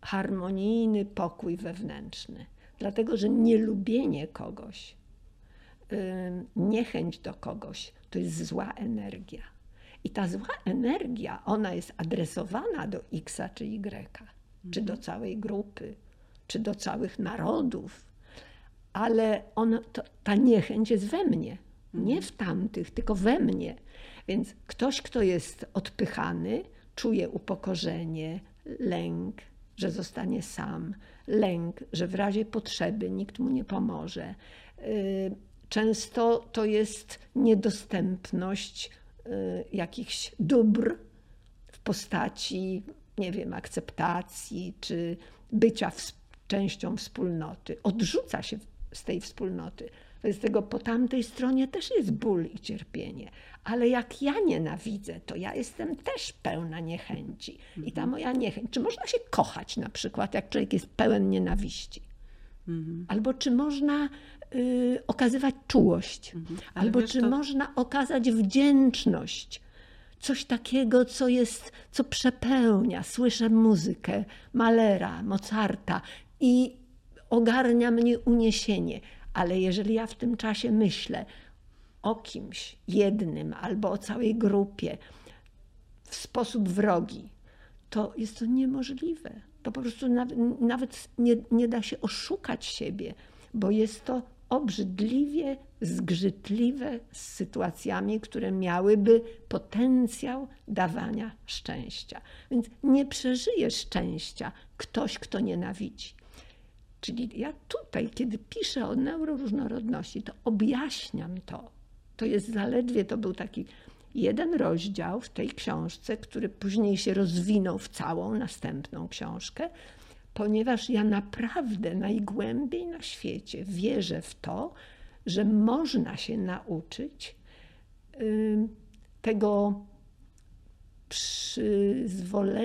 harmonijny 0.00 1.04
pokój 1.04 1.56
wewnętrzny. 1.56 2.46
Dlatego, 2.78 3.16
że 3.16 3.28
nielubienie 3.28 4.28
kogoś, 4.28 4.96
niechęć 6.56 7.18
do 7.18 7.34
kogoś 7.34 7.92
to 8.10 8.18
jest 8.18 8.44
zła 8.44 8.72
energia. 8.76 9.42
I 10.04 10.10
ta 10.10 10.28
zła 10.28 10.48
energia, 10.64 11.42
ona 11.44 11.74
jest 11.74 11.92
adresowana 11.96 12.86
do 12.86 13.04
X 13.12 13.40
czy 13.54 13.64
Y, 13.64 14.08
czy 14.70 14.82
do 14.82 14.96
całej 14.96 15.36
grupy, 15.36 15.94
czy 16.46 16.58
do 16.58 16.74
całych 16.74 17.18
narodów, 17.18 18.06
ale 18.92 19.42
on, 19.54 19.78
to, 19.92 20.02
ta 20.24 20.34
niechęć 20.34 20.90
jest 20.90 21.06
we 21.06 21.24
mnie, 21.24 21.58
nie 21.94 22.22
w 22.22 22.32
tamtych, 22.32 22.90
tylko 22.90 23.14
we 23.14 23.38
mnie. 23.38 23.76
Więc 24.28 24.54
ktoś, 24.66 25.02
kto 25.02 25.22
jest 25.22 25.66
odpychany, 25.74 26.62
czuje 26.94 27.28
upokorzenie, 27.28 28.40
lęk, 28.78 29.36
że 29.76 29.90
zostanie 29.90 30.42
sam, 30.42 30.94
lęk, 31.26 31.84
że 31.92 32.06
w 32.06 32.14
razie 32.14 32.44
potrzeby 32.44 33.10
nikt 33.10 33.38
mu 33.38 33.50
nie 33.50 33.64
pomoże. 33.64 34.34
Y, 34.78 35.34
często 35.68 36.48
to 36.52 36.64
jest 36.64 37.18
niedostępność 37.34 38.90
Y, 39.26 39.64
jakichś 39.72 40.32
dóbr 40.40 40.96
w 41.72 41.78
postaci, 41.78 42.82
nie 43.18 43.32
wiem, 43.32 43.54
akceptacji 43.54 44.74
czy 44.80 45.16
bycia 45.52 45.90
w, 45.90 46.12
częścią 46.48 46.96
wspólnoty. 46.96 47.76
Odrzuca 47.82 48.42
się 48.42 48.58
z 48.92 49.04
tej 49.04 49.20
wspólnoty. 49.20 49.88
Z 50.32 50.38
tego 50.38 50.62
po 50.62 50.78
tamtej 50.78 51.22
stronie 51.22 51.68
też 51.68 51.90
jest 51.90 52.12
ból 52.12 52.46
i 52.54 52.58
cierpienie. 52.58 53.30
Ale 53.64 53.88
jak 53.88 54.22
ja 54.22 54.34
nienawidzę, 54.46 55.20
to 55.26 55.36
ja 55.36 55.54
jestem 55.54 55.96
też 55.96 56.32
pełna 56.32 56.80
niechęci. 56.80 57.58
I 57.84 57.92
ta 57.92 58.06
moja 58.06 58.32
niechęć. 58.32 58.70
Czy 58.70 58.80
można 58.80 59.06
się 59.06 59.18
kochać 59.30 59.76
na 59.76 59.88
przykład, 59.88 60.34
jak 60.34 60.48
człowiek 60.48 60.72
jest 60.72 60.86
pełen 60.86 61.30
nienawiści? 61.30 62.02
Mhm. 62.68 63.06
Albo 63.08 63.34
czy 63.34 63.50
można 63.50 64.08
y, 64.54 65.02
okazywać 65.06 65.54
czułość, 65.68 66.34
mhm. 66.34 66.60
albo 66.74 67.02
czy 67.02 67.20
to... 67.20 67.30
można 67.30 67.74
okazać 67.74 68.30
wdzięczność. 68.30 69.60
Coś 70.20 70.44
takiego, 70.44 71.04
co 71.04 71.28
jest, 71.28 71.72
co 71.90 72.04
przepełnia. 72.04 73.02
Słyszę 73.02 73.48
muzykę 73.48 74.24
Malera, 74.52 75.22
Mozarta 75.22 76.00
i 76.40 76.76
ogarnia 77.30 77.90
mnie 77.90 78.18
uniesienie. 78.18 79.00
Ale 79.36 79.60
jeżeli 79.60 79.94
ja 79.94 80.06
w 80.06 80.14
tym 80.14 80.36
czasie 80.36 80.72
myślę 80.72 81.26
o 82.02 82.14
kimś 82.14 82.76
jednym 82.88 83.54
albo 83.60 83.90
o 83.90 83.98
całej 83.98 84.34
grupie 84.34 84.98
w 86.04 86.14
sposób 86.14 86.68
wrogi, 86.68 87.28
to 87.90 88.12
jest 88.16 88.38
to 88.38 88.46
niemożliwe. 88.46 89.40
To 89.62 89.72
po 89.72 89.80
prostu 89.80 90.08
nawet, 90.60 91.08
nie, 91.18 91.36
nie 91.50 91.68
da 91.68 91.82
się 91.82 92.00
oszukać 92.00 92.64
siebie, 92.64 93.14
bo 93.54 93.70
jest 93.70 94.04
to 94.04 94.22
obrzydliwie 94.48 95.56
zgrzytliwe 95.80 97.00
z 97.12 97.20
sytuacjami, 97.20 98.20
które 98.20 98.52
miałyby 98.52 99.22
potencjał 99.48 100.48
dawania 100.68 101.30
szczęścia. 101.46 102.20
Więc 102.50 102.66
nie 102.82 103.06
przeżyje 103.06 103.70
szczęścia 103.70 104.52
ktoś, 104.76 105.18
kto 105.18 105.40
nienawidzi. 105.40 106.14
Czyli 107.06 107.40
ja 107.40 107.52
tutaj, 107.68 108.10
kiedy 108.10 108.38
piszę 108.38 108.86
o 108.86 108.94
neuroróżnorodności, 108.94 110.22
to 110.22 110.32
objaśniam 110.44 111.40
to. 111.40 111.70
To 112.16 112.24
jest 112.24 112.52
zaledwie, 112.52 113.04
to 113.04 113.16
był 113.16 113.32
taki 113.32 113.64
jeden 114.14 114.54
rozdział 114.54 115.20
w 115.20 115.28
tej 115.28 115.48
książce, 115.48 116.16
który 116.16 116.48
później 116.48 116.96
się 116.96 117.14
rozwinął 117.14 117.78
w 117.78 117.88
całą 117.88 118.34
następną 118.34 119.08
książkę, 119.08 119.70
ponieważ 120.34 120.90
ja 120.90 121.04
naprawdę 121.04 121.94
najgłębiej 121.94 122.86
na 122.86 123.02
świecie 123.02 123.64
wierzę 123.64 124.22
w 124.22 124.34
to, 124.34 124.74
że 125.26 125.44
można 125.44 126.16
się 126.16 126.38
nauczyć 126.38 127.36
tego 129.22 129.80
przyzwolenia 131.08 132.62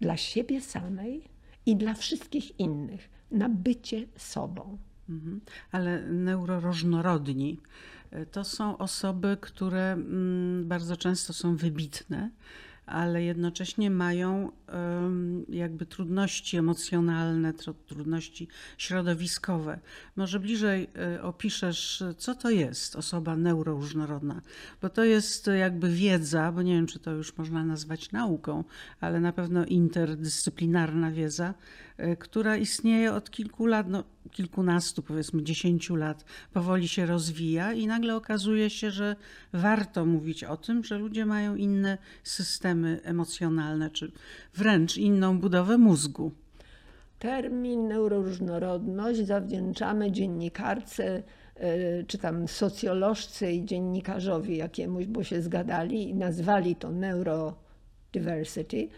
dla 0.00 0.16
siebie 0.16 0.60
samej 0.60 1.33
i 1.66 1.76
dla 1.76 1.94
wszystkich 1.94 2.60
innych 2.60 3.10
na 3.30 3.48
bycie 3.48 4.06
sobą. 4.16 4.78
Mhm. 5.08 5.40
Ale 5.72 6.02
neuroróżnorodni 6.02 7.58
to 8.32 8.44
są 8.44 8.78
osoby, 8.78 9.36
które 9.40 9.92
mm, 9.92 10.68
bardzo 10.68 10.96
często 10.96 11.32
są 11.32 11.56
wybitne, 11.56 12.30
ale 12.86 13.22
jednocześnie 13.22 13.90
mają 13.90 14.52
jakby 15.48 15.86
trudności 15.86 16.56
emocjonalne, 16.56 17.52
trudności 17.86 18.48
środowiskowe. 18.78 19.78
Może 20.16 20.40
bliżej 20.40 20.88
e, 20.96 21.22
opiszesz, 21.22 22.04
co 22.18 22.34
to 22.34 22.50
jest 22.50 22.96
osoba 22.96 23.36
neuroróżnorodna, 23.36 24.40
bo 24.82 24.88
to 24.88 25.04
jest 25.04 25.46
jakby 25.58 25.90
wiedza, 25.90 26.52
bo 26.52 26.62
nie 26.62 26.74
wiem, 26.74 26.86
czy 26.86 26.98
to 26.98 27.10
już 27.10 27.36
można 27.36 27.64
nazwać 27.64 28.12
nauką, 28.12 28.64
ale 29.00 29.20
na 29.20 29.32
pewno 29.32 29.66
interdyscyplinarna 29.66 31.10
wiedza, 31.10 31.54
e, 31.96 32.16
która 32.16 32.56
istnieje 32.56 33.12
od 33.12 33.30
kilku 33.30 33.66
lat. 33.66 33.88
No, 33.88 34.04
kilkunastu, 34.30 35.02
powiedzmy 35.02 35.42
dziesięciu 35.42 35.96
lat 35.96 36.24
powoli 36.52 36.88
się 36.88 37.06
rozwija 37.06 37.72
i 37.72 37.86
nagle 37.86 38.16
okazuje 38.16 38.70
się, 38.70 38.90
że 38.90 39.16
warto 39.52 40.06
mówić 40.06 40.44
o 40.44 40.56
tym, 40.56 40.84
że 40.84 40.98
ludzie 40.98 41.26
mają 41.26 41.56
inne 41.56 41.98
systemy 42.22 43.00
emocjonalne, 43.04 43.90
czy 43.90 44.12
wręcz 44.54 44.96
inną 44.96 45.38
budowę 45.38 45.78
mózgu. 45.78 46.32
Termin 47.18 47.88
neuroróżnorodność 47.88 49.26
zawdzięczamy 49.26 50.12
dziennikarce 50.12 51.22
e, 51.56 52.04
czy 52.04 52.18
tam 52.18 52.48
socjolożce 52.48 53.52
i 53.52 53.64
dziennikarzowi 53.64 54.56
jakiemuś, 54.56 55.06
bo 55.06 55.24
się 55.24 55.42
zgadali 55.42 56.08
i 56.08 56.14
nazwali 56.14 56.76
to 56.76 56.90
neurodiversity. 56.90 58.88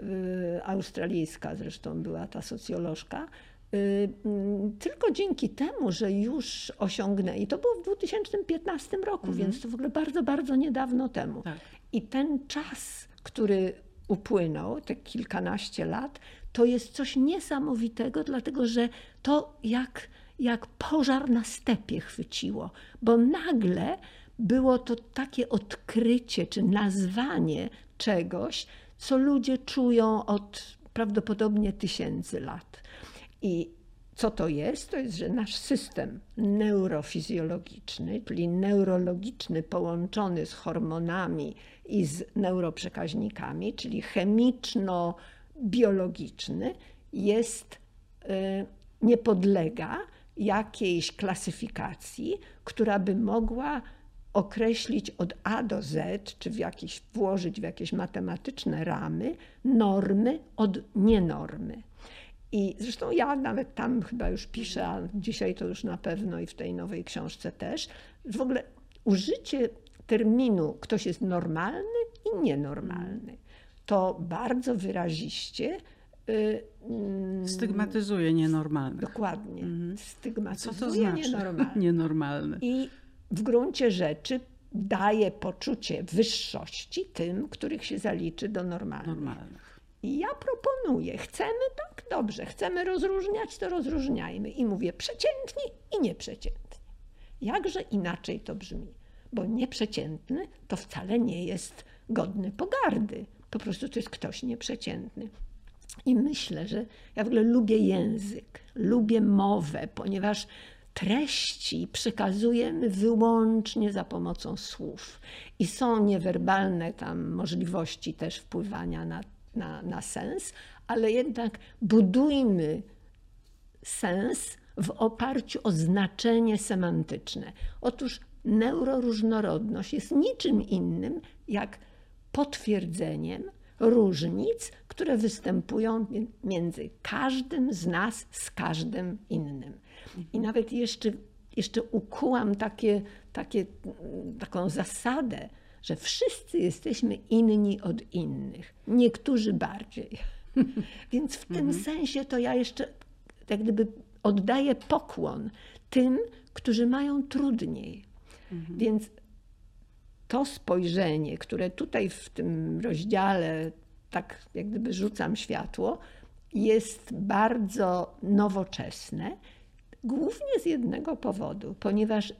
E, 0.00 0.64
australijska 0.64 1.56
zresztą 1.56 2.02
była 2.02 2.26
ta 2.26 2.42
socjolożka. 2.42 3.28
Y, 3.74 4.12
mm, 4.24 4.78
tylko 4.78 5.10
dzięki 5.10 5.48
temu, 5.48 5.92
że 5.92 6.12
już 6.12 6.72
osiągnęli, 6.78 7.46
to 7.46 7.58
było 7.58 7.74
w 7.74 7.82
2015 7.82 8.96
roku, 8.96 9.26
mhm. 9.26 9.38
więc 9.38 9.60
to 9.60 9.68
w 9.68 9.74
ogóle 9.74 9.88
bardzo, 9.88 10.22
bardzo 10.22 10.56
niedawno 10.56 11.08
temu. 11.08 11.42
Tak. 11.42 11.58
I 11.92 12.02
ten 12.02 12.46
czas, 12.46 13.08
który 13.22 13.72
upłynął, 14.08 14.80
te 14.80 14.96
kilkanaście 14.96 15.84
lat, 15.84 16.20
to 16.52 16.64
jest 16.64 16.92
coś 16.92 17.16
niesamowitego, 17.16 18.24
dlatego 18.24 18.66
że 18.66 18.88
to 19.22 19.56
jak, 19.64 20.08
jak 20.38 20.66
pożar 20.66 21.30
na 21.30 21.44
stepie 21.44 22.00
chwyciło, 22.00 22.70
bo 23.02 23.16
nagle 23.16 23.98
było 24.38 24.78
to 24.78 24.96
takie 24.96 25.48
odkrycie 25.48 26.46
czy 26.46 26.62
nazwanie 26.62 27.70
czegoś, 27.98 28.66
co 28.98 29.18
ludzie 29.18 29.58
czują 29.58 30.26
od 30.26 30.76
prawdopodobnie 30.92 31.72
tysięcy 31.72 32.40
lat. 32.40 32.81
I 33.42 33.70
co 34.14 34.30
to 34.30 34.48
jest? 34.48 34.90
To 34.90 34.96
jest, 34.96 35.16
że 35.16 35.28
nasz 35.28 35.56
system 35.56 36.20
neurofizjologiczny, 36.36 38.20
czyli 38.20 38.48
neurologiczny 38.48 39.62
połączony 39.62 40.46
z 40.46 40.52
hormonami 40.52 41.54
i 41.86 42.04
z 42.04 42.24
neuroprzekaźnikami, 42.36 43.74
czyli 43.74 44.02
chemiczno-biologiczny, 44.02 46.74
jest, 47.12 47.78
y, 48.24 48.28
nie 49.02 49.16
podlega 49.16 49.98
jakiejś 50.36 51.12
klasyfikacji, 51.12 52.38
która 52.64 52.98
by 52.98 53.14
mogła 53.14 53.82
określić 54.32 55.10
od 55.10 55.34
A 55.44 55.62
do 55.62 55.82
Z, 55.82 56.24
czy 56.38 56.50
w 56.50 56.58
jakieś, 56.58 57.02
włożyć 57.14 57.60
w 57.60 57.64
jakieś 57.64 57.92
matematyczne 57.92 58.84
ramy 58.84 59.36
normy 59.64 60.38
od 60.56 60.78
nienormy. 60.96 61.82
I 62.52 62.76
zresztą 62.78 63.10
ja 63.10 63.36
nawet 63.36 63.74
tam 63.74 64.02
chyba 64.02 64.28
już 64.28 64.46
piszę, 64.46 64.86
a 64.86 65.00
dzisiaj 65.14 65.54
to 65.54 65.66
już 65.66 65.84
na 65.84 65.96
pewno 65.96 66.40
i 66.40 66.46
w 66.46 66.54
tej 66.54 66.74
nowej 66.74 67.04
książce 67.04 67.52
też, 67.52 67.88
w 68.24 68.40
ogóle 68.40 68.62
użycie 69.04 69.68
terminu 70.06 70.76
ktoś 70.80 71.06
jest 71.06 71.20
normalny 71.20 71.98
i 72.32 72.42
nienormalny, 72.42 73.36
to 73.86 74.20
bardzo 74.20 74.74
wyraziście 74.74 75.78
y, 76.28 76.62
mm, 76.88 77.48
Stygmatyzuje 77.48 78.32
nienormalny. 78.32 79.00
Dokładnie. 79.00 79.62
Mhm. 79.62 79.98
Stygmatyzuje 79.98 80.74
Co 80.74 80.86
to 80.86 80.90
znaczy? 80.90 81.16
nienormalny. 81.16 81.80
nienormalny. 81.80 82.58
I 82.60 82.88
w 83.30 83.42
gruncie 83.42 83.90
rzeczy 83.90 84.40
daje 84.72 85.30
poczucie 85.30 86.02
wyższości 86.02 87.04
tym, 87.12 87.48
których 87.48 87.84
się 87.84 87.98
zaliczy 87.98 88.48
do 88.48 88.62
normalnych. 88.62 89.06
normalnych. 89.06 89.71
Ja 90.02 90.28
proponuję, 90.34 91.18
chcemy 91.18 91.64
tak, 91.76 92.04
dobrze, 92.10 92.46
chcemy 92.46 92.84
rozróżniać, 92.84 93.58
to 93.58 93.68
rozróżniajmy. 93.68 94.50
I 94.50 94.64
mówię 94.64 94.92
przeciętni 94.92 95.62
i 95.96 96.00
nieprzeciętni. 96.00 96.78
Jakże 97.40 97.80
inaczej 97.80 98.40
to 98.40 98.54
brzmi, 98.54 98.94
bo 99.32 99.44
nieprzeciętny 99.44 100.46
to 100.68 100.76
wcale 100.76 101.18
nie 101.18 101.44
jest 101.44 101.84
godny 102.08 102.52
pogardy. 102.52 103.26
Po 103.50 103.58
prostu 103.58 103.88
to 103.88 103.98
jest 103.98 104.10
ktoś 104.10 104.42
nieprzeciętny. 104.42 105.28
I 106.06 106.14
myślę, 106.14 106.66
że 106.66 106.86
ja 107.16 107.24
w 107.24 107.26
ogóle 107.26 107.42
lubię 107.42 107.76
język, 107.76 108.60
lubię 108.74 109.20
mowę, 109.20 109.88
ponieważ 109.94 110.46
treści 110.94 111.88
przekazujemy 111.92 112.90
wyłącznie 112.90 113.92
za 113.92 114.04
pomocą 114.04 114.56
słów. 114.56 115.20
I 115.58 115.66
są 115.66 116.04
niewerbalne 116.04 116.92
tam 116.92 117.30
możliwości 117.30 118.14
też 118.14 118.38
wpływania 118.38 119.04
na 119.04 119.20
na, 119.56 119.82
na 119.82 120.02
sens, 120.02 120.52
ale 120.86 121.10
jednak 121.10 121.58
budujmy 121.82 122.82
sens 123.84 124.56
w 124.76 124.90
oparciu 124.90 125.60
o 125.62 125.70
znaczenie 125.72 126.58
semantyczne. 126.58 127.52
Otóż 127.80 128.20
neuroróżnorodność 128.44 129.92
jest 129.92 130.10
niczym 130.10 130.62
innym 130.62 131.20
jak 131.48 131.78
potwierdzeniem 132.32 133.42
różnic, 133.80 134.72
które 134.88 135.16
występują 135.16 136.06
między 136.44 136.90
każdym 137.02 137.72
z 137.72 137.86
nas 137.86 138.26
z 138.30 138.50
każdym 138.50 139.18
innym. 139.30 139.72
I 140.32 140.40
nawet 140.40 140.72
jeszcze, 140.72 141.10
jeszcze 141.56 141.82
ukułam 141.82 142.54
takie, 142.54 143.02
takie, 143.32 143.66
taką 144.38 144.68
zasadę, 144.68 145.48
że 145.82 145.96
wszyscy 145.96 146.58
jesteśmy 146.58 147.14
inni 147.14 147.80
od 147.80 148.14
innych, 148.14 148.74
niektórzy 148.86 149.52
bardziej. 149.52 150.18
Więc 151.12 151.36
w 151.36 151.46
tym 151.46 151.68
mhm. 151.68 151.84
sensie 151.84 152.24
to 152.24 152.38
ja 152.38 152.54
jeszcze 152.54 152.88
jak 153.50 153.62
gdyby 153.62 153.86
oddaję 154.22 154.74
pokłon 154.74 155.50
tym, 155.90 156.18
którzy 156.52 156.86
mają 156.86 157.22
trudniej. 157.22 158.04
Mhm. 158.52 158.78
Więc 158.78 159.10
to 160.28 160.44
spojrzenie, 160.44 161.38
które 161.38 161.70
tutaj 161.70 162.08
w 162.08 162.28
tym 162.28 162.80
rozdziale 162.80 163.72
tak 164.12 164.46
jak 164.54 164.70
gdyby 164.70 164.92
rzucam 164.92 165.36
światło, 165.36 165.98
jest 166.54 167.12
bardzo 167.12 168.18
nowoczesne, 168.22 169.36
głównie 170.04 170.60
z 170.60 170.66
jednego 170.66 171.16
powodu, 171.16 171.74
ponieważ 171.80 172.32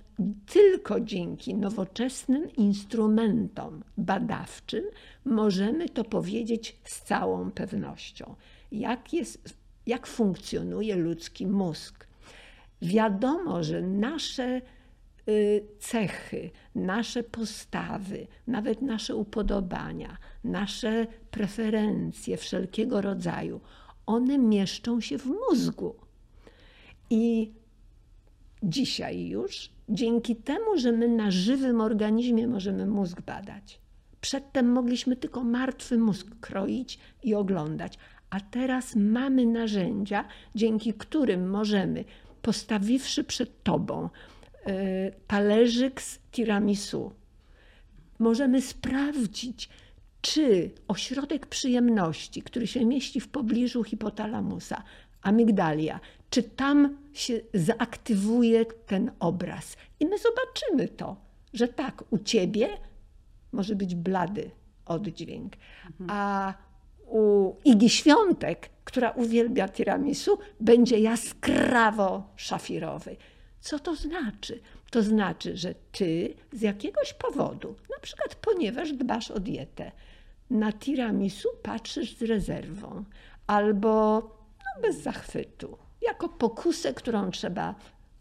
tylko 0.46 1.00
dzięki 1.00 1.54
nowoczesnym 1.54 2.52
instrumentom 2.52 3.84
badawczym 3.96 4.84
możemy 5.24 5.88
to 5.88 6.04
powiedzieć 6.04 6.76
z 6.84 7.02
całą 7.02 7.50
pewnością, 7.50 8.34
jak, 8.72 9.12
jest, 9.12 9.56
jak 9.86 10.06
funkcjonuje 10.06 10.96
ludzki 10.96 11.46
mózg. 11.46 12.06
Wiadomo, 12.82 13.62
że 13.62 13.82
nasze 13.82 14.60
y, 15.28 15.64
cechy, 15.78 16.50
nasze 16.74 17.22
postawy, 17.22 18.26
nawet 18.46 18.82
nasze 18.82 19.16
upodobania, 19.16 20.16
nasze 20.44 21.06
preferencje 21.30 22.36
wszelkiego 22.36 23.00
rodzaju, 23.00 23.60
one 24.06 24.38
mieszczą 24.38 25.00
się 25.00 25.18
w 25.18 25.26
mózgu. 25.26 25.94
I 27.10 27.52
dzisiaj 28.62 29.26
już 29.26 29.70
dzięki 29.88 30.36
temu, 30.36 30.76
że 30.76 30.92
my 30.92 31.08
na 31.08 31.30
żywym 31.30 31.80
organizmie 31.80 32.48
możemy 32.48 32.86
mózg 32.86 33.20
badać. 33.20 33.80
Przedtem 34.20 34.72
mogliśmy 34.72 35.16
tylko 35.16 35.44
martwy 35.44 35.98
mózg 35.98 36.26
kroić 36.40 36.98
i 37.22 37.34
oglądać, 37.34 37.98
a 38.30 38.40
teraz 38.40 38.96
mamy 38.96 39.46
narzędzia, 39.46 40.24
dzięki 40.54 40.94
którym 40.94 41.50
możemy, 41.50 42.04
postawiwszy 42.42 43.24
przed 43.24 43.62
tobą 43.62 44.08
yy, 44.66 44.72
talerzyk 45.26 46.02
z 46.02 46.18
tiramisu, 46.30 47.12
możemy 48.18 48.62
sprawdzić, 48.62 49.68
czy 50.20 50.70
ośrodek 50.88 51.46
przyjemności, 51.46 52.42
który 52.42 52.66
się 52.66 52.86
mieści 52.86 53.20
w 53.20 53.28
pobliżu 53.28 53.84
hipotalamusa, 53.84 54.82
amygdalia, 55.22 56.00
czy 56.30 56.42
tam 56.42 56.96
się 57.12 57.40
zaaktywuje 57.54 58.64
ten 58.66 59.10
obraz. 59.20 59.76
I 60.00 60.06
my 60.06 60.16
zobaczymy 60.18 60.88
to, 60.88 61.16
że 61.52 61.68
tak, 61.68 62.04
u 62.10 62.18
ciebie 62.18 62.68
może 63.52 63.74
być 63.74 63.94
blady 63.94 64.50
oddźwięk, 64.86 65.52
a 66.08 66.54
u 67.06 67.54
Igi 67.64 67.90
Świątek, 67.90 68.70
która 68.84 69.10
uwielbia 69.10 69.68
tiramisu, 69.68 70.38
będzie 70.60 70.98
jaskrawo 70.98 72.22
szafirowy. 72.36 73.16
Co 73.60 73.78
to 73.78 73.96
znaczy? 73.96 74.60
To 74.90 75.02
znaczy, 75.02 75.56
że 75.56 75.74
ty 75.92 76.34
z 76.52 76.60
jakiegoś 76.60 77.14
powodu, 77.14 77.74
na 77.90 78.00
przykład 78.02 78.34
ponieważ 78.34 78.92
dbasz 78.92 79.30
o 79.30 79.40
dietę, 79.40 79.92
na 80.50 80.72
tiramisu 80.72 81.48
patrzysz 81.62 82.16
z 82.16 82.22
rezerwą 82.22 83.04
albo 83.46 84.22
bez 84.82 85.02
zachwytu 85.02 85.78
jako 86.02 86.28
pokusę, 86.28 86.94
którą 86.94 87.30
trzeba 87.30 87.74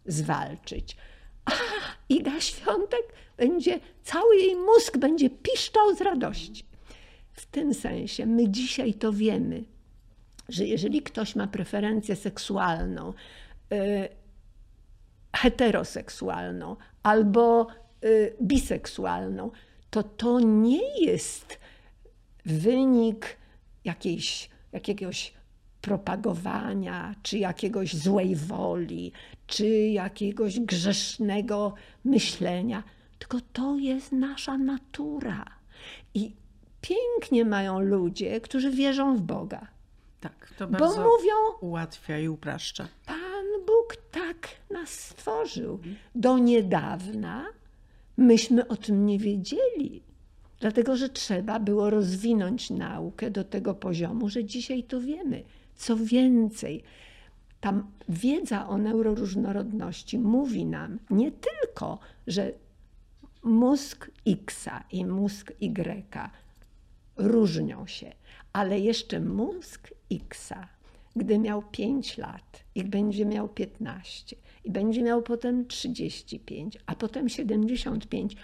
zwalczyć. 0.05 0.97
A 1.45 1.51
Iga 2.09 2.41
Świątek 2.41 3.13
będzie, 3.37 3.79
cały 4.03 4.35
jej 4.35 4.55
mózg 4.55 4.97
będzie 4.97 5.29
piszczał 5.29 5.95
z 5.95 6.01
radości. 6.01 6.65
W 7.33 7.45
tym 7.45 7.73
sensie 7.73 8.25
my 8.25 8.49
dzisiaj 8.49 8.93
to 8.93 9.13
wiemy, 9.13 9.63
że 10.49 10.65
jeżeli 10.65 11.01
ktoś 11.01 11.35
ma 11.35 11.47
preferencję 11.47 12.15
seksualną 12.15 13.13
heteroseksualną 15.35 16.75
albo 17.03 17.67
biseksualną, 18.41 19.51
to 19.89 20.03
to 20.03 20.39
nie 20.39 21.05
jest 21.05 21.59
wynik 22.45 23.37
jakiejś, 23.83 24.49
jakiegoś 24.71 25.33
propagowania, 25.81 27.15
czy 27.23 27.37
jakiegoś 27.37 27.95
złej 27.95 28.35
woli, 28.35 29.11
czy 29.47 29.67
jakiegoś 29.79 30.59
grzesznego 30.59 31.73
myślenia, 32.05 32.83
tylko 33.19 33.37
to 33.53 33.77
jest 33.77 34.11
nasza 34.11 34.57
natura. 34.57 35.45
I 36.13 36.31
pięknie 36.81 37.45
mają 37.45 37.79
ludzie, 37.79 38.41
którzy 38.41 38.71
wierzą 38.71 39.15
w 39.15 39.21
Boga. 39.21 39.67
Tak, 40.19 40.53
to 40.57 40.67
bardzo 40.67 40.95
bo 40.95 41.17
mówią, 41.17 41.33
ułatwia 41.61 42.19
i 42.19 42.27
upraszcza. 42.27 42.87
Pan 43.05 43.65
Bóg 43.65 43.97
tak 44.11 44.47
nas 44.69 44.89
stworzył. 44.89 45.79
Do 46.15 46.37
niedawna 46.37 47.45
myśmy 48.17 48.67
o 48.67 48.75
tym 48.75 49.05
nie 49.05 49.19
wiedzieli. 49.19 50.03
Dlatego, 50.59 50.95
że 50.95 51.09
trzeba 51.09 51.59
było 51.59 51.89
rozwinąć 51.89 52.69
naukę 52.69 53.31
do 53.31 53.43
tego 53.43 53.73
poziomu, 53.73 54.29
że 54.29 54.45
dzisiaj 54.45 54.83
to 54.83 55.01
wiemy. 55.01 55.43
Co 55.75 55.97
więcej, 55.97 56.83
ta 57.61 57.83
wiedza 58.09 58.67
o 58.67 58.77
neuroróżnorodności 58.77 60.19
mówi 60.19 60.65
nam 60.65 60.99
nie 61.09 61.31
tylko, 61.31 61.99
że 62.27 62.51
mózg 63.43 64.11
X 64.27 64.69
i 64.91 65.05
mózg 65.05 65.51
Y 65.61 66.29
różnią 67.17 67.87
się, 67.87 68.13
ale 68.53 68.79
jeszcze 68.79 69.19
mózg 69.19 69.93
X, 70.11 70.53
gdy 71.15 71.39
miał 71.39 71.63
5 71.71 72.17
lat 72.17 72.63
i 72.75 72.83
będzie 72.83 73.25
miał 73.25 73.49
15 73.49 74.35
i 74.63 74.71
będzie 74.71 75.03
miał 75.03 75.21
potem 75.21 75.67
35, 75.67 76.77
a 76.85 76.95
potem 76.95 77.29
75, 77.29 78.35